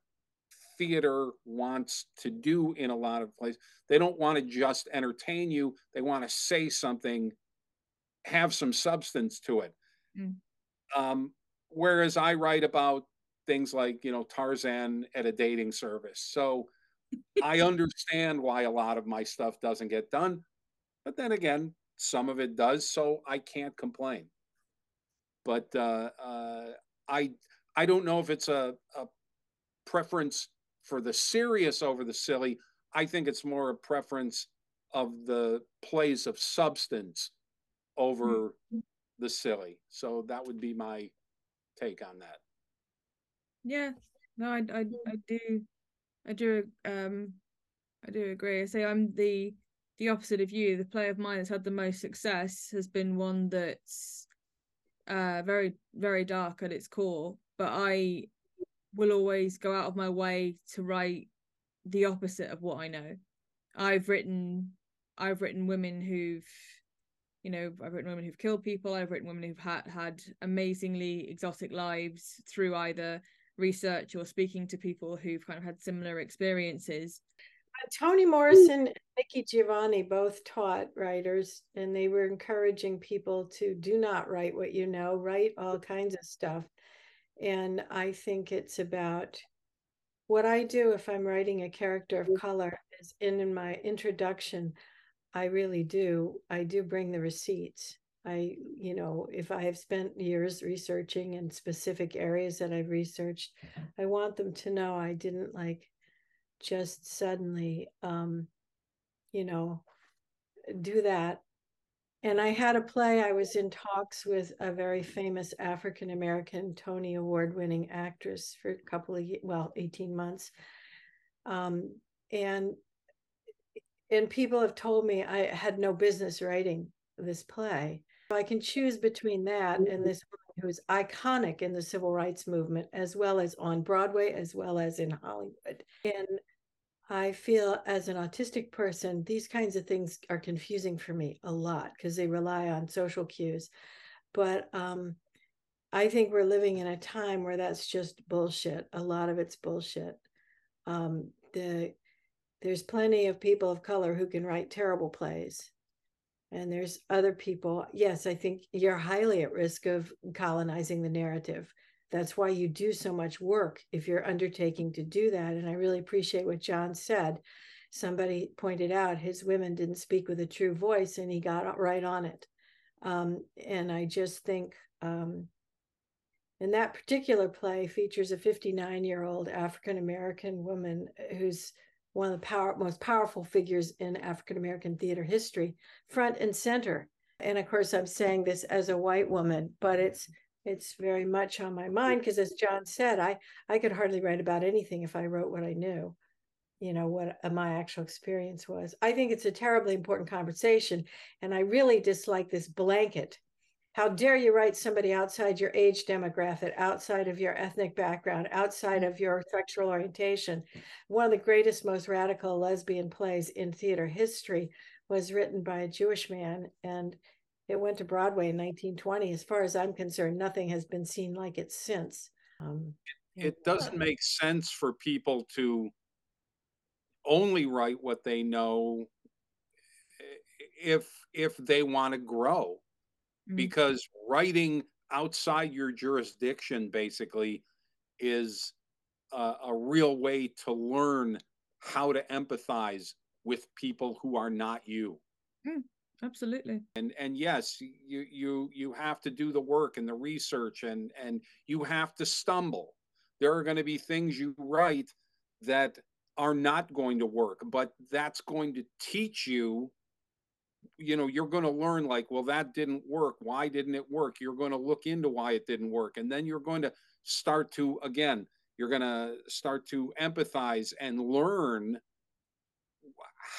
theater 0.78 1.30
wants 1.44 2.06
to 2.18 2.30
do 2.30 2.72
in 2.74 2.90
a 2.90 2.96
lot 2.96 3.22
of 3.22 3.36
places. 3.36 3.58
They 3.88 3.98
don't 3.98 4.18
want 4.18 4.36
to 4.36 4.42
just 4.42 4.88
entertain 4.92 5.50
you, 5.50 5.74
they 5.94 6.00
want 6.00 6.28
to 6.28 6.34
say 6.34 6.68
something, 6.68 7.32
have 8.24 8.54
some 8.54 8.72
substance 8.72 9.40
to 9.40 9.60
it. 9.60 9.74
Hmm. 10.16 10.30
Um, 10.96 11.32
whereas 11.70 12.16
I 12.16 12.34
write 12.34 12.64
about 12.64 13.04
things 13.46 13.72
like, 13.72 14.04
you 14.04 14.12
know, 14.12 14.24
Tarzan 14.24 15.06
at 15.14 15.26
a 15.26 15.32
dating 15.32 15.72
service. 15.72 16.20
So 16.20 16.68
I 17.42 17.60
understand 17.62 18.40
why 18.40 18.62
a 18.62 18.70
lot 18.70 18.98
of 18.98 19.06
my 19.06 19.22
stuff 19.22 19.60
doesn't 19.60 19.88
get 19.88 20.10
done. 20.10 20.42
But 21.04 21.16
then 21.16 21.32
again, 21.32 21.72
some 21.96 22.28
of 22.28 22.40
it 22.40 22.56
does, 22.56 22.90
so 22.90 23.20
I 23.26 23.38
can't 23.38 23.76
complain. 23.76 24.26
But 25.44 25.68
uh, 25.74 26.10
uh, 26.22 26.72
I 27.08 27.30
I 27.76 27.86
don't 27.86 28.04
know 28.04 28.18
if 28.18 28.30
it's 28.30 28.48
a, 28.48 28.74
a 28.96 29.04
preference 29.84 30.48
for 30.86 31.00
the 31.00 31.12
serious 31.12 31.82
over 31.82 32.04
the 32.04 32.14
silly. 32.14 32.58
I 32.94 33.04
think 33.04 33.28
it's 33.28 33.44
more 33.44 33.70
a 33.70 33.74
preference 33.74 34.48
of 34.94 35.26
the 35.26 35.60
plays 35.84 36.26
of 36.26 36.38
substance 36.38 37.32
over 37.98 38.26
mm-hmm. 38.26 38.78
the 39.18 39.28
silly. 39.28 39.78
So 39.90 40.24
that 40.28 40.46
would 40.46 40.60
be 40.60 40.72
my 40.72 41.10
take 41.78 42.06
on 42.06 42.20
that. 42.20 42.38
Yeah, 43.64 43.90
no, 44.38 44.50
I, 44.50 44.62
I, 44.72 44.84
I 45.06 45.16
do, 45.26 45.60
I 46.28 46.32
do, 46.32 46.64
um, 46.84 47.32
I 48.06 48.12
do 48.12 48.30
agree. 48.30 48.62
I 48.62 48.66
say 48.66 48.84
I'm 48.84 49.12
the 49.14 49.52
the 49.98 50.08
opposite 50.10 50.40
of 50.40 50.50
you, 50.50 50.76
the 50.76 50.84
play 50.84 51.08
of 51.08 51.18
mine 51.18 51.38
that's 51.38 51.48
had 51.48 51.64
the 51.64 51.70
most 51.70 52.00
success 52.00 52.68
has 52.72 52.86
been 52.86 53.16
one 53.16 53.48
that's 53.48 54.26
uh, 55.08 55.42
very, 55.42 55.72
very 55.94 56.24
dark 56.24 56.62
at 56.62 56.72
its 56.72 56.86
core. 56.86 57.34
But 57.56 57.70
I 57.72 58.24
will 58.96 59.12
always 59.12 59.58
go 59.58 59.74
out 59.74 59.86
of 59.86 59.96
my 59.96 60.08
way 60.08 60.56
to 60.74 60.82
write 60.82 61.28
the 61.84 62.06
opposite 62.06 62.50
of 62.50 62.62
what 62.62 62.78
I 62.78 62.88
know. 62.88 63.16
I've 63.76 64.08
written, 64.08 64.72
I've 65.18 65.42
written 65.42 65.66
women 65.66 66.00
who've, 66.00 66.44
you 67.42 67.50
know, 67.50 67.72
I've 67.84 67.92
written 67.92 68.10
women 68.10 68.24
who've 68.24 68.38
killed 68.38 68.64
people. 68.64 68.94
I've 68.94 69.10
written 69.10 69.28
women 69.28 69.44
who've 69.44 69.58
had 69.58 69.86
had 69.86 70.22
amazingly 70.42 71.30
exotic 71.30 71.72
lives 71.72 72.42
through 72.50 72.74
either 72.74 73.22
research 73.58 74.16
or 74.16 74.24
speaking 74.24 74.66
to 74.68 74.76
people 74.76 75.16
who've 75.16 75.46
kind 75.46 75.58
of 75.58 75.64
had 75.64 75.80
similar 75.80 76.20
experiences. 76.20 77.20
Uh, 77.76 77.88
Toni 77.98 78.24
Morrison 78.24 78.86
and 78.88 79.00
Nikki 79.18 79.44
Giovanni 79.46 80.02
both 80.02 80.42
taught 80.44 80.88
writers, 80.96 81.62
and 81.74 81.94
they 81.94 82.08
were 82.08 82.26
encouraging 82.26 82.98
people 82.98 83.50
to 83.58 83.74
do 83.74 83.98
not 83.98 84.30
write 84.30 84.54
what 84.54 84.72
you 84.72 84.86
know, 84.86 85.16
write 85.16 85.52
all 85.58 85.78
kinds 85.78 86.14
of 86.14 86.20
stuff. 86.22 86.64
And 87.42 87.84
I 87.90 88.12
think 88.12 88.52
it's 88.52 88.78
about 88.78 89.40
what 90.26 90.44
I 90.44 90.64
do 90.64 90.92
if 90.92 91.08
I'm 91.08 91.26
writing 91.26 91.62
a 91.62 91.70
character 91.70 92.20
of 92.20 92.28
color 92.40 92.78
is 93.00 93.14
in, 93.20 93.40
in 93.40 93.54
my 93.54 93.74
introduction, 93.84 94.72
I 95.34 95.44
really 95.44 95.84
do. 95.84 96.40
I 96.50 96.64
do 96.64 96.82
bring 96.82 97.12
the 97.12 97.20
receipts. 97.20 97.98
I, 98.24 98.56
you 98.76 98.96
know, 98.96 99.28
if 99.32 99.52
I 99.52 99.62
have 99.62 99.78
spent 99.78 100.20
years 100.20 100.62
researching 100.62 101.34
in 101.34 101.50
specific 101.50 102.16
areas 102.16 102.58
that 102.58 102.72
I've 102.72 102.88
researched, 102.88 103.52
I 103.98 104.06
want 104.06 104.36
them 104.36 104.52
to 104.54 104.70
know 104.70 104.96
I 104.96 105.12
didn't 105.12 105.54
like 105.54 105.90
just 106.60 107.06
suddenly 107.18 107.88
um 108.02 108.46
you 109.32 109.44
know 109.44 109.82
do 110.80 111.02
that 111.02 111.42
and 112.26 112.40
i 112.40 112.48
had 112.48 112.76
a 112.76 112.80
play 112.80 113.22
i 113.22 113.32
was 113.32 113.56
in 113.56 113.70
talks 113.70 114.26
with 114.26 114.52
a 114.60 114.72
very 114.72 115.02
famous 115.02 115.54
african 115.58 116.10
american 116.10 116.74
tony 116.74 117.14
award 117.14 117.54
winning 117.54 117.88
actress 117.90 118.56
for 118.60 118.72
a 118.72 118.90
couple 118.90 119.16
of 119.16 119.24
well 119.42 119.72
18 119.76 120.14
months. 120.14 120.50
Um 121.44 121.94
and 122.32 122.72
and 124.10 124.28
people 124.28 124.60
have 124.60 124.74
told 124.74 125.06
me 125.06 125.24
i 125.24 125.46
had 125.54 125.78
no 125.78 125.92
business 125.92 126.42
writing 126.42 126.88
this 127.18 127.42
play. 127.42 128.02
I 128.30 128.42
can 128.42 128.60
choose 128.60 128.98
between 128.98 129.44
that 129.44 129.78
and 129.78 130.04
this 130.04 130.20
one 130.30 130.60
who's 130.60 130.80
iconic 130.90 131.62
in 131.62 131.72
the 131.72 131.82
civil 131.82 132.12
rights 132.12 132.46
movement, 132.46 132.88
as 132.92 133.14
well 133.14 133.38
as 133.38 133.54
on 133.56 133.82
Broadway, 133.82 134.32
as 134.32 134.54
well 134.54 134.78
as 134.78 134.98
in 134.98 135.10
Hollywood. 135.10 135.84
And 136.04 136.26
I 137.08 137.32
feel 137.32 137.78
as 137.86 138.08
an 138.08 138.16
autistic 138.16 138.72
person, 138.72 139.22
these 139.24 139.46
kinds 139.46 139.76
of 139.76 139.86
things 139.86 140.18
are 140.28 140.38
confusing 140.38 140.98
for 140.98 141.14
me 141.14 141.38
a 141.44 141.52
lot 141.52 141.92
because 141.96 142.16
they 142.16 142.26
rely 142.26 142.68
on 142.68 142.88
social 142.88 143.24
cues. 143.24 143.70
But 144.34 144.68
um, 144.74 145.14
I 145.92 146.08
think 146.08 146.32
we're 146.32 146.44
living 146.44 146.78
in 146.78 146.88
a 146.88 146.96
time 146.96 147.44
where 147.44 147.56
that's 147.56 147.86
just 147.86 148.28
bullshit. 148.28 148.88
A 148.92 149.00
lot 149.00 149.28
of 149.28 149.38
it's 149.38 149.56
bullshit. 149.56 150.18
Um, 150.86 151.30
the 151.52 151.94
there's 152.62 152.82
plenty 152.82 153.26
of 153.26 153.38
people 153.38 153.70
of 153.70 153.82
color 153.82 154.14
who 154.14 154.26
can 154.26 154.44
write 154.44 154.70
terrible 154.70 155.10
plays. 155.10 155.70
And 156.52 156.72
there's 156.72 157.00
other 157.10 157.32
people. 157.32 157.86
Yes, 157.92 158.26
I 158.26 158.34
think 158.34 158.62
you're 158.72 158.96
highly 158.96 159.42
at 159.42 159.52
risk 159.52 159.86
of 159.86 160.12
colonizing 160.34 161.02
the 161.02 161.08
narrative. 161.08 161.72
That's 162.12 162.36
why 162.36 162.50
you 162.50 162.68
do 162.68 162.92
so 162.92 163.12
much 163.12 163.40
work 163.40 163.82
if 163.92 164.06
you're 164.06 164.26
undertaking 164.26 164.92
to 164.92 165.02
do 165.02 165.30
that. 165.32 165.54
And 165.54 165.68
I 165.68 165.72
really 165.72 165.98
appreciate 165.98 166.46
what 166.46 166.60
John 166.60 166.94
said. 166.94 167.38
Somebody 167.90 168.50
pointed 168.56 168.92
out 168.92 169.18
his 169.18 169.44
women 169.44 169.74
didn't 169.74 169.96
speak 169.96 170.28
with 170.28 170.40
a 170.40 170.46
true 170.46 170.74
voice, 170.74 171.18
and 171.18 171.30
he 171.30 171.40
got 171.40 171.78
right 171.78 172.04
on 172.04 172.24
it. 172.24 172.46
Um, 173.02 173.44
and 173.64 173.90
I 173.90 174.04
just 174.04 174.44
think, 174.44 174.74
um, 175.02 175.46
and 176.60 176.74
that 176.74 176.94
particular 176.94 177.48
play 177.48 177.86
features 177.86 178.32
a 178.32 178.38
59 178.38 179.04
year 179.04 179.24
old 179.24 179.48
African 179.48 179.98
American 179.98 180.64
woman 180.64 181.08
who's 181.38 181.72
one 182.12 182.32
of 182.32 182.40
the 182.40 182.46
power, 182.46 182.74
most 182.76 182.98
powerful 182.98 183.44
figures 183.44 183.92
in 184.00 184.16
African 184.16 184.56
American 184.56 184.96
theater 184.96 185.22
history, 185.22 185.74
front 186.08 186.38
and 186.38 186.56
center. 186.56 187.08
And 187.40 187.58
of 187.58 187.68
course, 187.68 187.92
I'm 187.92 188.06
saying 188.06 188.44
this 188.44 188.64
as 188.64 188.88
a 188.88 188.96
white 188.96 189.28
woman, 189.28 189.74
but 189.80 190.00
it's 190.00 190.26
it's 190.66 190.94
very 190.98 191.24
much 191.24 191.60
on 191.60 191.74
my 191.74 191.88
mind 191.88 192.20
because, 192.20 192.38
as 192.38 192.52
John 192.52 192.84
said, 192.84 193.18
I 193.18 193.38
I 193.68 193.78
could 193.78 193.92
hardly 193.92 194.20
write 194.20 194.40
about 194.40 194.64
anything 194.64 195.02
if 195.02 195.16
I 195.16 195.26
wrote 195.26 195.50
what 195.50 195.64
I 195.64 195.72
knew, 195.72 196.14
you 196.80 196.92
know, 196.92 197.08
what 197.08 197.38
uh, 197.42 197.50
my 197.50 197.74
actual 197.74 198.02
experience 198.02 198.68
was. 198.68 198.94
I 199.00 199.12
think 199.12 199.32
it's 199.32 199.46
a 199.46 199.50
terribly 199.50 199.94
important 199.94 200.28
conversation, 200.28 201.04
and 201.42 201.54
I 201.54 201.60
really 201.60 202.00
dislike 202.00 202.50
this 202.50 202.68
blanket 202.68 203.38
how 203.96 204.10
dare 204.10 204.36
you 204.36 204.54
write 204.54 204.76
somebody 204.76 205.14
outside 205.14 205.58
your 205.58 205.70
age 205.72 206.04
demographic, 206.04 206.74
outside 206.76 207.28
of 207.28 207.40
your 207.40 207.56
ethnic 207.56 207.96
background, 207.96 208.46
outside 208.52 209.02
of 209.02 209.18
your 209.18 209.42
sexual 209.50 209.88
orientation? 209.88 210.62
One 211.08 211.24
of 211.24 211.30
the 211.30 211.38
greatest, 211.38 211.82
most 211.82 212.06
radical 212.06 212.58
lesbian 212.58 213.08
plays 213.08 213.48
in 213.48 213.72
theater 213.72 214.06
history 214.06 214.68
was 215.08 215.32
written 215.32 215.62
by 215.62 215.78
a 215.78 215.88
Jewish 215.88 216.28
man, 216.28 216.66
and 216.84 217.16
it 217.68 217.78
went 217.78 217.98
to 217.98 218.04
Broadway 218.04 218.50
in 218.50 218.56
1920. 218.56 219.32
As 219.32 219.42
far 219.42 219.62
as 219.62 219.74
I'm 219.74 219.92
concerned, 219.92 220.38
nothing 220.38 220.68
has 220.68 220.84
been 220.84 221.04
seen 221.04 221.34
like 221.34 221.58
it 221.58 221.72
since. 221.72 222.30
Um, 222.60 222.94
it, 223.36 223.46
it 223.46 223.64
doesn't 223.64 223.96
make 223.96 224.22
sense 224.22 224.70
for 224.70 224.92
people 224.94 225.46
to 225.56 225.90
only 227.26 227.66
write 227.66 227.96
what 228.00 228.22
they 228.24 228.42
know 228.42 229.06
if 230.80 231.08
if 231.32 231.56
they 231.56 231.82
want 231.82 232.12
to 232.12 232.18
grow 232.18 232.76
mm-hmm. 233.48 233.56
because 233.56 234.08
writing 234.28 234.82
outside 235.10 235.72
your 235.72 235.92
jurisdiction 235.92 236.88
basically 236.88 237.62
is 238.20 238.72
a, 239.32 239.54
a 239.66 239.74
real 239.74 240.18
way 240.18 240.48
to 240.64 240.72
learn 240.72 241.38
how 241.80 242.12
to 242.12 242.22
empathize 242.30 243.14
with 243.44 243.72
people 243.76 244.18
who 244.22 244.36
are 244.36 244.50
not 244.50 244.82
you. 244.86 245.18
Mm, 245.66 245.82
absolutely. 246.22 246.80
And 246.94 247.12
and 247.18 247.36
yes, 247.36 247.80
you 247.80 248.24
you 248.30 248.70
you 248.72 248.92
have 248.92 249.20
to 249.22 249.30
do 249.30 249.52
the 249.52 249.60
work 249.60 249.96
and 249.96 250.08
the 250.08 250.14
research 250.14 250.82
and 250.82 251.12
and 251.22 251.40
you 251.66 251.84
have 251.84 252.14
to 252.16 252.26
stumble. 252.26 252.94
There 253.40 253.52
are 253.54 253.62
going 253.62 253.76
to 253.76 253.84
be 253.84 253.98
things 253.98 254.38
you 254.38 254.54
write 254.58 255.12
that 255.62 255.98
are 256.38 256.54
not 256.54 256.92
going 256.92 257.18
to 257.18 257.26
work, 257.26 257.60
but 257.64 257.92
that's 258.10 258.40
going 258.40 258.74
to 258.74 258.84
teach 259.00 259.46
you 259.46 259.90
you 260.98 261.16
know 261.16 261.26
you're 261.26 261.46
going 261.46 261.64
to 261.64 261.70
learn 261.70 262.06
like 262.06 262.30
well 262.30 262.42
that 262.42 262.72
didn't 262.74 263.02
work 263.08 263.36
why 263.40 263.68
didn't 263.68 263.94
it 263.94 264.10
work 264.10 264.36
you're 264.40 264.54
going 264.54 264.70
to 264.70 264.76
look 264.76 265.06
into 265.06 265.28
why 265.28 265.52
it 265.52 265.66
didn't 265.66 265.90
work 265.90 266.16
and 266.16 266.30
then 266.30 266.46
you're 266.46 266.60
going 266.60 266.82
to 266.82 266.92
start 267.24 267.70
to 267.70 267.98
again 268.02 268.46
you're 268.78 268.88
going 268.88 269.00
to 269.00 269.36
start 269.48 269.86
to 269.88 270.12
empathize 270.20 270.92
and 271.00 271.20
learn 271.20 271.98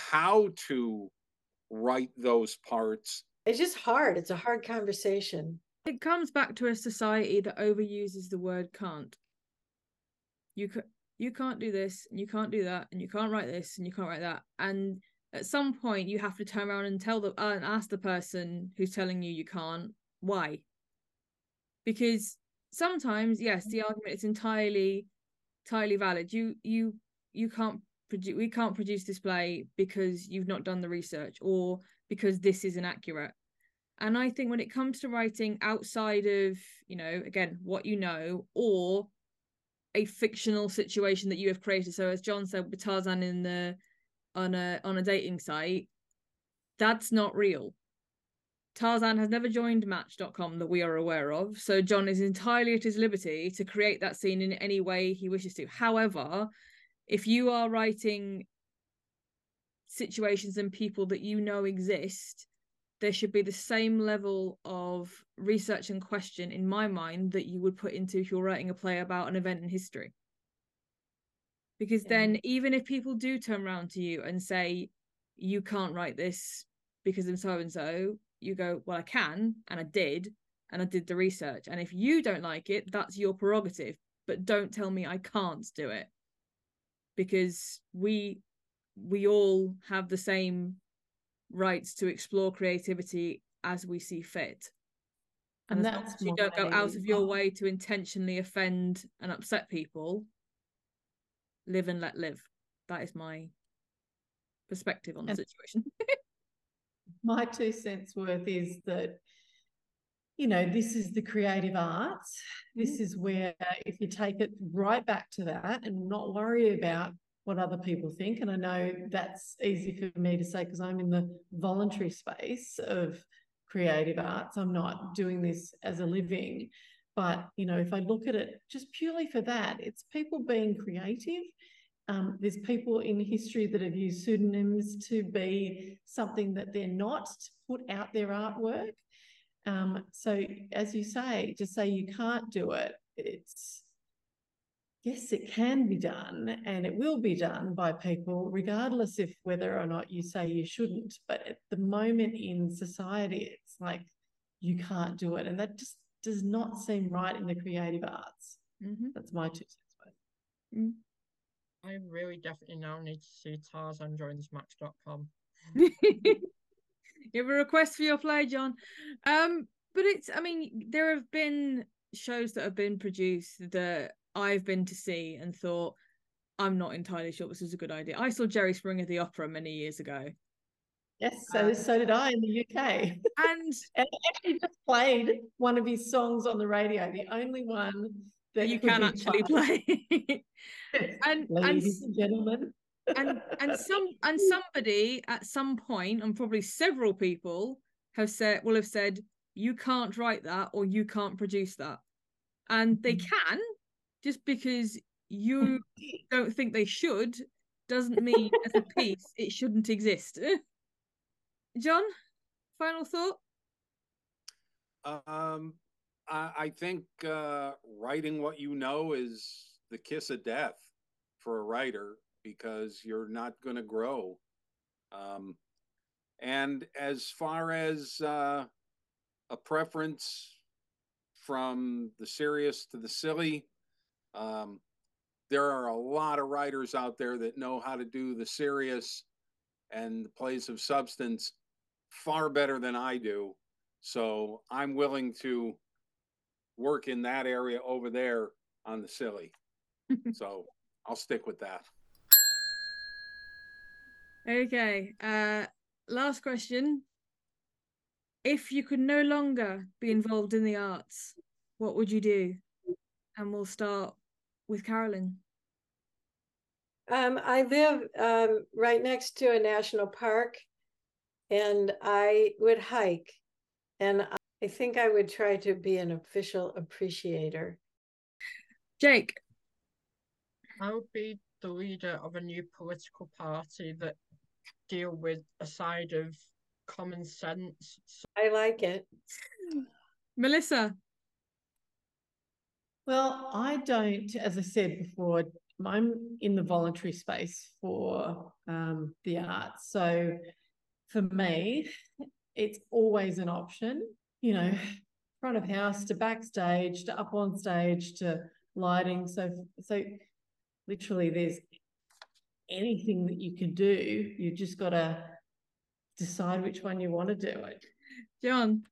how 0.10 0.50
to 0.68 1.10
write 1.70 2.10
those 2.18 2.58
parts. 2.58 3.24
It's 3.46 3.58
just 3.58 3.78
hard. 3.78 4.18
It's 4.18 4.30
a 4.30 4.36
hard 4.36 4.66
conversation. 4.66 5.60
It 5.86 6.02
comes 6.02 6.32
back 6.32 6.56
to 6.56 6.68
a 6.68 6.76
society 6.76 7.40
that 7.42 7.58
overuses 7.58 8.30
the 8.30 8.38
word 8.38 8.74
can't. 8.74 9.16
You 10.56 10.68
can 10.68 10.84
you 11.18 11.32
can't 11.32 11.60
do 11.60 11.72
this 11.72 12.08
and 12.12 12.20
you 12.20 12.28
can't 12.28 12.52
do 12.52 12.66
that 12.66 12.88
and 12.92 13.02
you 13.02 13.08
can't 13.08 13.32
write 13.32 13.48
this 13.48 13.78
and 13.78 13.88
you 13.88 13.94
can't 13.94 14.08
write 14.08 14.22
that. 14.22 14.42
And 14.60 15.02
at 15.34 15.46
some 15.46 15.74
point 15.74 16.10
you 16.10 16.20
have 16.20 16.36
to 16.38 16.46
turn 16.46 16.70
around 16.70 16.86
and 16.86 17.00
tell 17.00 17.22
the 17.22 17.34
uh, 17.42 17.54
and 17.54 17.64
ask 17.64 17.90
the 17.90 17.98
person 17.98 18.72
who's 18.78 18.94
telling 18.94 19.22
you 19.22 19.32
you 19.32 19.46
can't 19.46 19.92
why. 20.20 20.60
Because 21.86 22.38
sometimes 22.72 23.42
yes 23.42 23.66
the 23.70 23.82
argument 23.82 24.14
is 24.14 24.24
entirely 24.24 25.06
entirely 25.66 25.96
valid. 25.96 26.34
You 26.34 26.56
you 26.64 26.96
you 27.34 27.50
can't 27.50 27.80
produce 28.10 28.36
we 28.36 28.50
can't 28.50 28.76
produce 28.76 29.04
display 29.04 29.66
because 29.76 30.28
you've 30.28 30.48
not 30.48 30.64
done 30.64 30.82
the 30.82 30.90
research 30.90 31.38
or 31.42 31.80
because 32.10 32.40
this 32.40 32.64
is 32.64 32.78
inaccurate 32.78 33.32
and 34.00 34.18
i 34.18 34.30
think 34.30 34.50
when 34.50 34.60
it 34.60 34.74
comes 34.74 35.00
to 35.00 35.10
writing 35.10 35.58
outside 35.62 36.26
of 36.26 36.58
you 36.88 36.96
know 36.96 37.22
again 37.26 37.58
what 37.64 37.86
you 37.86 37.96
know 37.96 38.46
or 38.54 39.08
a 39.96 40.06
fictional 40.06 40.70
situation 40.70 41.30
that 41.30 41.38
you 41.38 41.48
have 41.48 41.62
created 41.62 41.94
so 41.94 42.08
as 42.08 42.22
john 42.22 42.46
said 42.46 42.70
with 42.70 42.84
tarzan 42.84 43.24
in 43.24 43.44
the 43.44 43.76
on 44.38 44.54
a 44.54 44.80
on 44.84 44.98
a 44.98 45.02
dating 45.02 45.40
site, 45.40 45.88
that's 46.78 47.12
not 47.12 47.36
real. 47.36 47.74
Tarzan 48.76 49.18
has 49.18 49.30
never 49.30 49.50
joined 49.50 49.88
Match.com 49.88 50.60
that 50.60 50.70
we 50.70 50.84
are 50.84 50.98
aware 50.98 51.34
of, 51.34 51.58
so 51.58 51.82
John 51.82 52.08
is 52.08 52.22
entirely 52.22 52.76
at 52.76 52.84
his 52.84 52.98
liberty 52.98 53.50
to 53.50 53.66
create 53.66 54.00
that 54.02 54.16
scene 54.16 54.40
in 54.40 54.54
any 54.54 54.80
way 54.80 55.14
he 55.14 55.30
wishes 55.30 55.56
to. 55.56 55.66
However, 55.66 56.48
if 57.08 57.28
you 57.28 57.52
are 57.52 57.70
writing 57.70 58.46
situations 59.88 60.58
and 60.58 60.72
people 60.72 61.06
that 61.08 61.22
you 61.22 61.42
know 61.42 61.66
exist, 61.66 62.48
there 63.00 63.14
should 63.14 63.32
be 63.32 63.42
the 63.42 63.52
same 63.52 64.00
level 64.00 64.60
of 64.66 65.12
research 65.38 65.90
and 65.90 66.02
question 66.02 66.52
in 66.52 66.68
my 66.68 66.88
mind 66.88 67.32
that 67.32 67.46
you 67.46 67.60
would 67.60 67.78
put 67.78 67.94
into 67.94 68.20
if 68.20 68.32
you're 68.32 68.44
writing 68.44 68.70
a 68.70 68.74
play 68.74 69.00
about 69.00 69.28
an 69.28 69.36
event 69.36 69.62
in 69.64 69.70
history 69.70 70.14
because 71.80 72.04
yeah. 72.04 72.10
then 72.10 72.40
even 72.44 72.74
if 72.74 72.86
people 72.86 73.14
do 73.14 73.38
turn 73.38 73.66
around 73.66 73.92
to 73.92 74.02
you 74.02 74.24
and 74.24 74.42
say 74.42 74.90
you 75.38 75.62
can't 75.62 75.94
write 75.94 76.18
this 76.18 76.66
because 77.04 77.28
I'm 77.28 77.38
so 77.38 77.60
and 77.60 77.72
so 77.72 78.16
you 78.40 78.56
go 78.56 78.82
well 78.86 78.98
I 78.98 79.04
can 79.04 79.56
and 79.68 79.80
I 79.80 79.84
did 79.84 80.30
and 80.72 80.82
I 80.82 80.86
did 80.86 81.08
the 81.08 81.16
research 81.16 81.66
and 81.70 81.80
if 81.80 81.94
you 81.94 82.22
don't 82.22 82.44
like 82.44 82.70
it 82.70 82.92
that's 82.92 83.18
your 83.18 83.34
prerogative 83.34 83.96
but 84.26 84.46
don't 84.46 84.74
tell 84.74 84.90
me 84.90 85.06
I 85.06 85.18
can't 85.18 85.66
do 85.76 85.90
it 85.90 86.08
because 87.18 87.82
we 87.94 88.40
we 88.96 89.28
all 89.28 89.76
have 89.90 90.08
the 90.08 90.18
same 90.18 90.76
rights 91.52 91.94
to 91.96 92.08
explore 92.08 92.52
creativity 92.52 93.42
as 93.64 93.86
we 93.86 94.00
see 94.00 94.22
fit 94.22 94.70
and, 95.70 95.80
and 95.80 95.86
that's 95.86 96.22
you 96.22 96.34
don't 96.36 96.56
go 96.56 96.70
out 96.72 96.96
of 96.96 97.06
your 97.06 97.26
way 97.26 97.50
to 97.50 97.66
intentionally 97.66 98.38
offend 98.38 99.04
and 99.20 99.32
upset 99.32 99.70
people 99.70 100.24
live 101.68 101.90
and 101.90 102.00
let 102.00 102.18
live. 102.18 102.42
That 102.88 103.02
is 103.02 103.14
my 103.14 103.48
perspective 104.70 105.18
on 105.18 105.26
the 105.26 105.36
situation. 105.36 105.84
my 107.24 107.44
two 107.44 107.74
cents 107.74 108.16
worth 108.16 108.48
is 108.48 108.80
that 108.86 109.20
you 110.38 110.48
know 110.48 110.66
this 110.66 110.96
is 110.96 111.12
the 111.12 111.22
creative 111.22 111.76
arts 111.76 112.40
this 112.76 112.94
mm-hmm. 112.94 113.04
is 113.04 113.18
where 113.18 113.54
if 113.86 114.00
you 114.00 114.08
take 114.08 114.40
it 114.40 114.52
right 114.72 115.06
back 115.06 115.30
to 115.32 115.44
that 115.44 115.86
and 115.86 116.08
not 116.08 116.34
worry 116.34 116.74
about 116.78 117.12
what 117.44 117.58
other 117.58 117.78
people 117.78 118.12
think 118.12 118.40
and 118.40 118.52
i 118.52 118.56
know 118.56 118.92
that's 119.10 119.56
easy 119.64 120.12
for 120.14 120.20
me 120.20 120.38
to 120.38 120.46
say 120.46 120.64
because 120.64 120.82
i'm 120.82 121.00
in 121.00 121.10
the 121.10 121.28
voluntary 121.54 122.10
space 122.10 122.80
of 122.86 123.24
creative 123.68 124.20
arts 124.20 124.58
i'm 124.58 124.72
not 124.72 125.16
doing 125.16 125.42
this 125.42 125.74
as 125.84 126.00
a 126.00 126.06
living 126.06 126.70
but 127.16 127.50
you 127.58 127.66
know 127.66 127.78
if 127.78 127.94
i 127.94 128.00
look 128.00 128.28
at 128.28 128.36
it 128.36 128.62
just 128.70 128.92
purely 128.94 129.28
for 129.28 129.42
that 129.42 129.78
it's 129.80 130.06
people 130.12 130.40
being 130.40 130.76
creative 130.78 131.44
um, 132.10 132.38
there's 132.40 132.58
people 132.60 133.00
in 133.00 133.20
history 133.20 133.68
that 133.68 133.82
have 133.82 133.96
used 133.96 134.24
pseudonyms 134.24 134.96
to 135.08 135.24
be 135.24 136.00
something 136.06 136.54
that 136.54 136.74
they're 136.74 136.88
not, 136.88 137.26
to 137.26 137.52
put 137.70 137.82
out 137.90 138.14
their 138.14 138.28
artwork. 138.28 138.92
Um, 139.68 140.04
so, 140.12 140.42
as 140.72 140.96
you 140.96 141.04
say, 141.04 141.54
to 141.58 141.68
say 141.68 141.88
you 141.88 142.08
can't 142.08 142.50
do 142.50 142.72
it, 142.72 142.94
it's 143.18 143.84
yes, 145.04 145.34
it 145.34 145.52
can 145.52 145.88
be 145.88 145.98
done 145.98 146.62
and 146.66 146.86
it 146.86 146.96
will 146.96 147.18
be 147.18 147.36
done 147.36 147.74
by 147.74 147.92
people, 147.92 148.50
regardless 148.50 149.20
if 149.20 149.34
whether 149.44 149.78
or 149.78 149.86
not 149.86 150.10
you 150.10 150.24
say 150.24 150.48
you 150.48 150.66
shouldn't. 150.66 151.14
But 151.28 151.46
at 151.48 151.58
the 151.70 151.78
moment 151.78 152.34
in 152.36 152.74
society, 152.74 153.50
it's 153.54 153.76
like 153.80 154.02
you 154.62 154.78
can't 154.78 155.18
do 155.18 155.36
it. 155.36 155.48
And 155.48 155.60
that 155.60 155.78
just 155.78 155.98
does 156.24 156.44
not 156.44 156.80
seem 156.80 157.10
right 157.10 157.36
in 157.36 157.46
the 157.46 157.56
creative 157.56 158.04
arts. 158.04 158.58
Mm-hmm. 158.84 159.08
That's 159.16 159.34
my 159.34 159.50
two 159.50 159.66
cents 159.66 159.96
worth. 160.06 160.14
Mm-hmm. 160.84 161.90
I 161.90 161.98
really 162.10 162.38
definitely 162.38 162.78
now 162.78 163.00
need 163.02 163.22
to 163.22 163.28
see 163.28 163.60
Tarzan 163.72 164.18
join 164.18 164.38
this 164.38 164.50
match.com. 164.52 165.28
you 167.34 167.42
have 167.42 167.50
a 167.50 167.54
request 167.54 167.96
for 167.96 168.04
your 168.04 168.18
play, 168.18 168.46
John. 168.46 168.74
Um, 169.26 169.68
but 169.94 170.06
it's 170.06 170.30
I 170.34 170.42
mean, 170.42 170.88
there 170.90 171.14
have 171.14 171.30
been 171.32 171.86
shows 172.14 172.54
that 172.54 172.64
have 172.64 172.76
been 172.76 173.00
produced 173.00 173.72
that 173.72 174.14
I've 174.36 174.66
been 174.66 174.86
to 174.86 174.96
see 174.96 175.38
and 175.42 175.56
thought, 175.56 175.96
I'm 176.60 176.78
not 176.78 176.94
entirely 176.94 177.32
sure 177.32 177.48
this 177.48 177.62
is 177.62 177.74
a 177.74 177.78
good 177.78 177.92
idea. 177.92 178.16
I 178.18 178.30
saw 178.30 178.46
Jerry 178.46 178.74
Springer 178.74 179.06
the 179.06 179.20
Opera 179.20 179.48
many 179.48 179.72
years 179.72 180.00
ago. 180.00 180.26
Yes, 181.20 181.36
so 181.52 181.74
so 181.74 181.98
did 181.98 182.12
I 182.12 182.30
in 182.32 182.42
the 182.42 182.62
UK. 182.62 182.78
And 182.78 183.74
And 183.96 184.08
actually 184.30 184.60
just 184.60 184.78
played 184.86 185.32
one 185.58 185.78
of 185.78 185.86
his 185.86 186.12
songs 186.12 186.46
on 186.46 186.58
the 186.58 186.68
radio, 186.68 187.12
the 187.12 187.26
only 187.32 187.64
one 187.64 188.10
that 188.54 188.68
you 188.68 188.80
can 188.80 189.04
actually 189.04 189.44
played. 189.44 189.84
play. 189.86 190.44
and 190.94 191.16
and 191.26 191.48
Ladies 191.50 192.04
and 192.04 192.16
gentlemen. 192.16 192.74
And 193.16 193.42
and 193.60 193.76
some 193.76 194.08
and 194.24 194.40
somebody 194.40 195.22
at 195.28 195.46
some 195.46 195.78
point, 195.78 196.22
and 196.24 196.36
probably 196.36 196.62
several 196.62 197.14
people 197.14 197.82
have 198.14 198.30
said 198.30 198.64
will 198.64 198.76
have 198.76 198.86
said, 198.86 199.20
you 199.56 199.76
can't 199.76 200.18
write 200.18 200.44
that 200.44 200.70
or 200.74 200.86
you 200.86 201.06
can't 201.06 201.38
produce 201.38 201.76
that. 201.78 202.00
And 202.70 203.02
they 203.02 203.16
Mhm. 203.16 203.30
can, 203.30 203.60
just 204.24 204.44
because 204.46 205.00
you 205.30 205.80
don't 206.30 206.54
think 206.54 206.74
they 206.74 206.86
should, 206.86 207.36
doesn't 207.88 208.22
mean 208.22 208.52
as 208.66 208.76
a 208.76 208.82
piece 208.82 209.34
it 209.38 209.52
shouldn't 209.52 209.90
exist. 209.90 210.40
John, 211.80 212.04
final 212.78 213.06
thought? 213.06 213.40
Um, 215.06 215.80
I, 216.28 216.54
I 216.58 216.70
think 216.70 217.06
uh, 217.24 217.74
writing 217.86 218.42
what 218.42 218.60
you 218.60 218.76
know 218.76 219.14
is 219.14 219.80
the 219.90 219.98
kiss 219.98 220.30
of 220.30 220.44
death 220.44 220.80
for 221.40 221.60
a 221.60 221.64
writer 221.64 222.18
because 222.48 223.02
you're 223.04 223.30
not 223.30 223.54
going 223.64 223.76
to 223.76 223.84
grow. 223.84 224.38
Um, 225.12 225.56
and 226.40 226.86
as 227.00 227.30
far 227.30 227.72
as 227.72 228.22
uh, 228.22 228.66
a 229.50 229.58
preference 229.58 230.60
from 231.46 232.12
the 232.20 232.26
serious 232.26 232.86
to 232.88 232.98
the 232.98 233.10
silly, 233.10 233.66
um, 234.34 234.80
there 235.50 235.72
are 235.72 235.88
a 235.88 235.96
lot 235.96 236.40
of 236.40 236.48
writers 236.48 236.94
out 236.94 237.18
there 237.18 237.38
that 237.38 237.58
know 237.58 237.80
how 237.80 237.96
to 237.96 238.06
do 238.06 238.36
the 238.36 238.46
serious 238.46 239.24
and 239.92 240.26
the 240.26 240.30
plays 240.30 240.70
of 240.70 240.80
substance 240.82 241.54
far 242.10 242.50
better 242.50 242.80
than 242.80 242.96
I 242.96 243.18
do. 243.18 243.56
So 244.02 244.62
I'm 244.70 244.96
willing 244.96 245.34
to 245.42 245.74
work 246.78 247.08
in 247.08 247.22
that 247.24 247.48
area 247.48 247.80
over 247.86 248.10
there 248.10 248.50
on 248.86 249.02
the 249.02 249.08
silly. 249.08 249.52
so 250.34 250.66
I'll 251.06 251.16
stick 251.16 251.48
with 251.48 251.60
that. 251.60 251.82
Okay. 254.48 255.14
Uh 255.22 255.66
last 256.08 256.42
question. 256.42 257.02
If 258.44 258.72
you 258.72 258.84
could 258.84 259.00
no 259.00 259.22
longer 259.24 259.88
be 260.00 260.10
involved 260.12 260.54
in 260.54 260.64
the 260.64 260.78
arts, 260.78 261.34
what 261.80 261.96
would 261.96 262.10
you 262.10 262.22
do? 262.22 262.56
And 263.38 263.52
we'll 263.52 263.66
start 263.66 264.14
with 264.70 264.86
Carolyn. 264.86 265.38
Um, 267.10 267.40
I 267.44 267.64
live 267.64 268.02
um, 268.18 268.66
right 268.76 269.02
next 269.02 269.38
to 269.38 269.54
a 269.54 269.60
national 269.60 270.08
park, 270.08 270.58
and 271.50 271.94
I 272.02 272.52
would 272.60 272.80
hike, 272.80 273.34
and 274.00 274.22
I- 274.22 274.38
I 274.64 274.68
think 274.68 274.98
I 274.98 275.08
would 275.08 275.30
try 275.30 275.56
to 275.58 275.76
be 275.76 275.98
an 275.98 276.12
official 276.12 276.74
appreciator. 276.76 277.78
Jake. 279.00 279.36
I 280.82 280.92
would 280.94 281.12
be 281.14 281.40
the 281.62 281.70
leader 281.70 282.20
of 282.24 282.36
a 282.36 282.42
new 282.42 282.64
political 282.76 283.30
party 283.38 283.94
that 284.00 284.16
deal 284.90 285.12
with 285.12 285.40
a 285.60 285.66
side 285.66 286.14
of 286.14 286.36
common 286.88 287.24
sense. 287.26 288.00
So 288.06 288.26
I 288.38 288.50
like 288.50 288.84
it. 288.84 289.06
Melissa. 290.36 290.96
Well, 293.06 293.50
I 293.54 293.78
don't, 293.78 294.36
as 294.36 294.58
I 294.58 294.62
said 294.62 295.00
before, 295.00 295.44
I'm 295.86 296.38
in 296.42 296.56
the 296.56 296.64
voluntary 296.64 297.14
space 297.14 297.72
for 297.82 298.52
um, 298.68 299.14
the 299.24 299.38
arts. 299.38 299.92
So 299.92 300.38
for 301.08 301.22
me, 301.22 301.90
it's 302.56 302.80
always 302.92 303.38
an 303.38 303.50
option, 303.50 304.02
you 304.42 304.54
know, 304.54 304.74
front 305.40 305.58
of 305.58 305.64
house 305.70 306.04
to 306.06 306.16
backstage 306.16 307.06
to 307.06 307.18
up 307.18 307.34
on 307.34 307.58
stage 307.58 308.16
to 308.16 308.42
lighting. 308.76 309.28
So, 309.28 309.52
so 309.82 310.04
literally, 310.88 311.30
there's 311.30 311.60
anything 312.70 313.26
that 313.26 313.38
you 313.38 313.56
can 313.56 313.74
do. 313.74 313.86
You 314.38 314.52
just 314.52 314.78
got 314.78 314.90
to 314.90 315.24
decide 316.18 316.64
which 316.64 316.82
one 316.82 317.00
you 317.00 317.12
want 317.12 317.30
to 317.30 317.36
do 317.36 317.64
it. 317.66 317.86
John. 318.44 318.84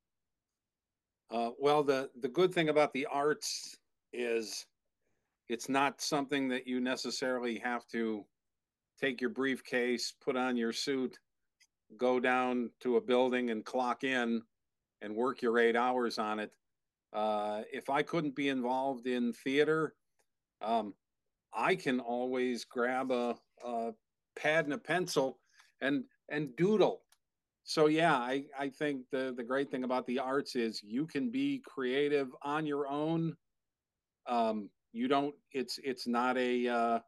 Uh, 1.31 1.49
well, 1.59 1.83
the 1.83 2.09
the 2.21 2.27
good 2.27 2.53
thing 2.53 2.69
about 2.69 2.93
the 2.93 3.05
arts 3.07 3.75
is 4.13 4.65
it's 5.49 5.69
not 5.69 6.01
something 6.01 6.47
that 6.49 6.67
you 6.67 6.79
necessarily 6.79 7.57
have 7.59 7.87
to 7.87 8.25
take 8.99 9.19
your 9.21 9.29
briefcase, 9.29 10.13
put 10.23 10.35
on 10.35 10.55
your 10.55 10.71
suit, 10.71 11.17
go 11.97 12.19
down 12.19 12.69
to 12.81 12.97
a 12.97 13.01
building 13.01 13.49
and 13.49 13.65
clock 13.65 14.03
in 14.03 14.41
and 15.01 15.15
work 15.15 15.41
your 15.41 15.59
eight 15.59 15.75
hours 15.75 16.17
on 16.17 16.39
it. 16.39 16.51
Uh, 17.13 17.61
if 17.71 17.89
I 17.89 18.01
couldn't 18.01 18.35
be 18.35 18.49
involved 18.49 19.07
in 19.07 19.33
theater, 19.33 19.95
um, 20.61 20.93
I 21.55 21.75
can 21.75 21.99
always 21.99 22.65
grab 22.65 23.11
a, 23.11 23.35
a 23.63 23.91
pad 24.35 24.65
and 24.65 24.73
a 24.73 24.77
pencil 24.77 25.39
and 25.81 26.03
and 26.29 26.55
doodle. 26.55 27.01
So 27.63 27.87
yeah 27.87 28.15
i 28.15 28.45
i 28.59 28.69
think 28.69 29.01
the 29.11 29.33
the 29.35 29.43
great 29.43 29.71
thing 29.71 29.83
about 29.83 30.05
the 30.05 30.19
arts 30.19 30.55
is 30.55 30.81
you 30.83 31.07
can 31.07 31.31
be 31.31 31.61
creative 31.65 32.29
on 32.43 32.65
your 32.65 32.87
own. 32.87 33.35
Um 34.27 34.69
you 34.91 35.07
don't 35.07 35.35
it's 35.51 35.79
it's 35.83 36.07
not 36.07 36.37
a 36.37 36.67
uh, 36.67 36.99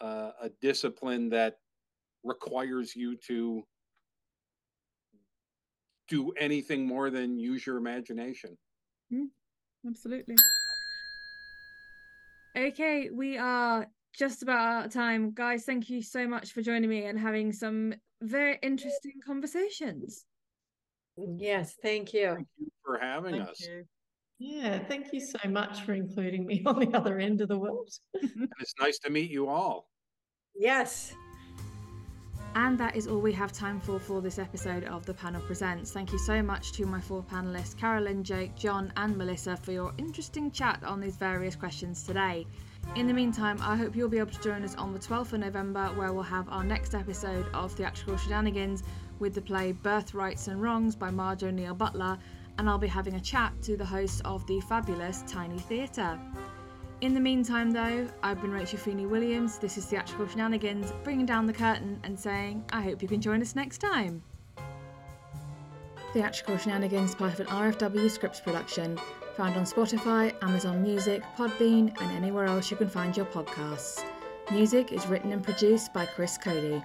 uh 0.00 0.30
a 0.42 0.50
discipline 0.60 1.28
that 1.30 1.58
requires 2.24 2.94
you 2.94 3.16
to 3.16 3.64
do 6.08 6.32
anything 6.38 6.86
more 6.86 7.10
than 7.10 7.38
use 7.38 7.66
your 7.66 7.76
imagination. 7.76 8.56
Absolutely. 9.86 10.36
Okay, 12.58 13.08
we 13.10 13.38
are 13.38 13.86
just 14.16 14.42
about 14.42 14.58
out 14.58 14.86
of 14.86 14.92
time. 14.92 15.30
Guys, 15.32 15.64
thank 15.64 15.88
you 15.88 16.02
so 16.02 16.26
much 16.26 16.52
for 16.52 16.60
joining 16.60 16.90
me 16.90 17.04
and 17.04 17.16
having 17.16 17.52
some 17.52 17.94
very 18.20 18.58
interesting 18.62 19.12
conversations. 19.24 20.24
Yes, 21.36 21.76
thank 21.82 22.12
you. 22.12 22.34
thank 22.34 22.48
you 22.58 22.68
for 22.84 22.98
having 22.98 23.36
thank 23.36 23.48
us 23.48 23.60
you. 23.60 23.84
Yeah, 24.40 24.78
thank 24.78 25.12
you 25.12 25.20
so 25.20 25.38
much 25.48 25.82
for 25.82 25.92
including 25.92 26.46
me 26.46 26.62
on 26.66 26.80
the 26.80 26.96
other 26.96 27.18
end 27.18 27.40
of 27.40 27.48
the 27.48 27.58
world. 27.58 27.90
and 28.22 28.50
it's 28.58 28.74
nice 28.80 28.98
to 29.00 29.10
meet 29.10 29.30
you 29.30 29.48
all 29.48 29.88
Yes. 30.56 31.14
And 32.58 32.76
that 32.78 32.96
is 32.96 33.06
all 33.06 33.20
we 33.20 33.32
have 33.34 33.52
time 33.52 33.78
for 33.78 34.00
for 34.00 34.20
this 34.20 34.36
episode 34.36 34.82
of 34.82 35.06
The 35.06 35.14
Panel 35.14 35.40
Presents. 35.42 35.92
Thank 35.92 36.10
you 36.10 36.18
so 36.18 36.42
much 36.42 36.72
to 36.72 36.86
my 36.86 37.00
four 37.00 37.22
panelists, 37.22 37.78
Carolyn, 37.78 38.24
Jake, 38.24 38.56
John, 38.56 38.92
and 38.96 39.16
Melissa, 39.16 39.56
for 39.56 39.70
your 39.70 39.94
interesting 39.96 40.50
chat 40.50 40.82
on 40.82 41.00
these 41.00 41.14
various 41.14 41.54
questions 41.54 42.02
today. 42.02 42.48
In 42.96 43.06
the 43.06 43.14
meantime, 43.14 43.58
I 43.62 43.76
hope 43.76 43.94
you'll 43.94 44.08
be 44.08 44.18
able 44.18 44.32
to 44.32 44.42
join 44.42 44.64
us 44.64 44.74
on 44.74 44.92
the 44.92 44.98
12th 44.98 45.34
of 45.34 45.38
November, 45.38 45.86
where 45.94 46.12
we'll 46.12 46.24
have 46.24 46.48
our 46.48 46.64
next 46.64 46.96
episode 46.96 47.46
of 47.54 47.70
Theatrical 47.70 48.16
Shenanigans 48.16 48.82
with 49.20 49.34
the 49.34 49.42
play 49.42 49.70
Birthrights 49.70 50.48
and 50.48 50.60
Wrongs 50.60 50.96
by 50.96 51.12
Marge 51.12 51.44
O'Neill 51.44 51.74
Butler, 51.74 52.18
and 52.58 52.68
I'll 52.68 52.76
be 52.76 52.88
having 52.88 53.14
a 53.14 53.20
chat 53.20 53.52
to 53.62 53.76
the 53.76 53.86
host 53.86 54.20
of 54.24 54.44
the 54.48 54.60
fabulous 54.62 55.22
Tiny 55.28 55.60
Theatre. 55.60 56.18
In 57.00 57.14
the 57.14 57.20
meantime, 57.20 57.70
though, 57.70 58.08
I've 58.24 58.40
been 58.40 58.50
Rachel 58.50 58.76
Feeney 58.76 59.06
Williams. 59.06 59.58
This 59.58 59.78
is 59.78 59.84
Theatrical 59.84 60.26
Shenanigans, 60.26 60.92
bringing 61.04 61.26
down 61.26 61.46
the 61.46 61.52
curtain 61.52 62.00
and 62.02 62.18
saying, 62.18 62.64
I 62.72 62.82
hope 62.82 63.02
you 63.02 63.06
can 63.06 63.20
join 63.20 63.40
us 63.40 63.54
next 63.54 63.78
time. 63.78 64.20
Theatrical 66.12 66.58
Shenanigans, 66.58 67.14
part 67.14 67.34
of 67.34 67.38
an 67.38 67.46
RFW 67.46 68.10
Scripts 68.10 68.40
production, 68.40 68.98
found 69.36 69.54
on 69.56 69.62
Spotify, 69.62 70.34
Amazon 70.42 70.82
Music, 70.82 71.22
Podbean, 71.36 71.96
and 72.00 72.10
anywhere 72.16 72.46
else 72.46 72.68
you 72.68 72.76
can 72.76 72.88
find 72.88 73.16
your 73.16 73.26
podcasts. 73.26 74.04
Music 74.50 74.90
is 74.90 75.06
written 75.06 75.30
and 75.30 75.44
produced 75.44 75.92
by 75.92 76.04
Chris 76.04 76.36
Cody. 76.36 76.82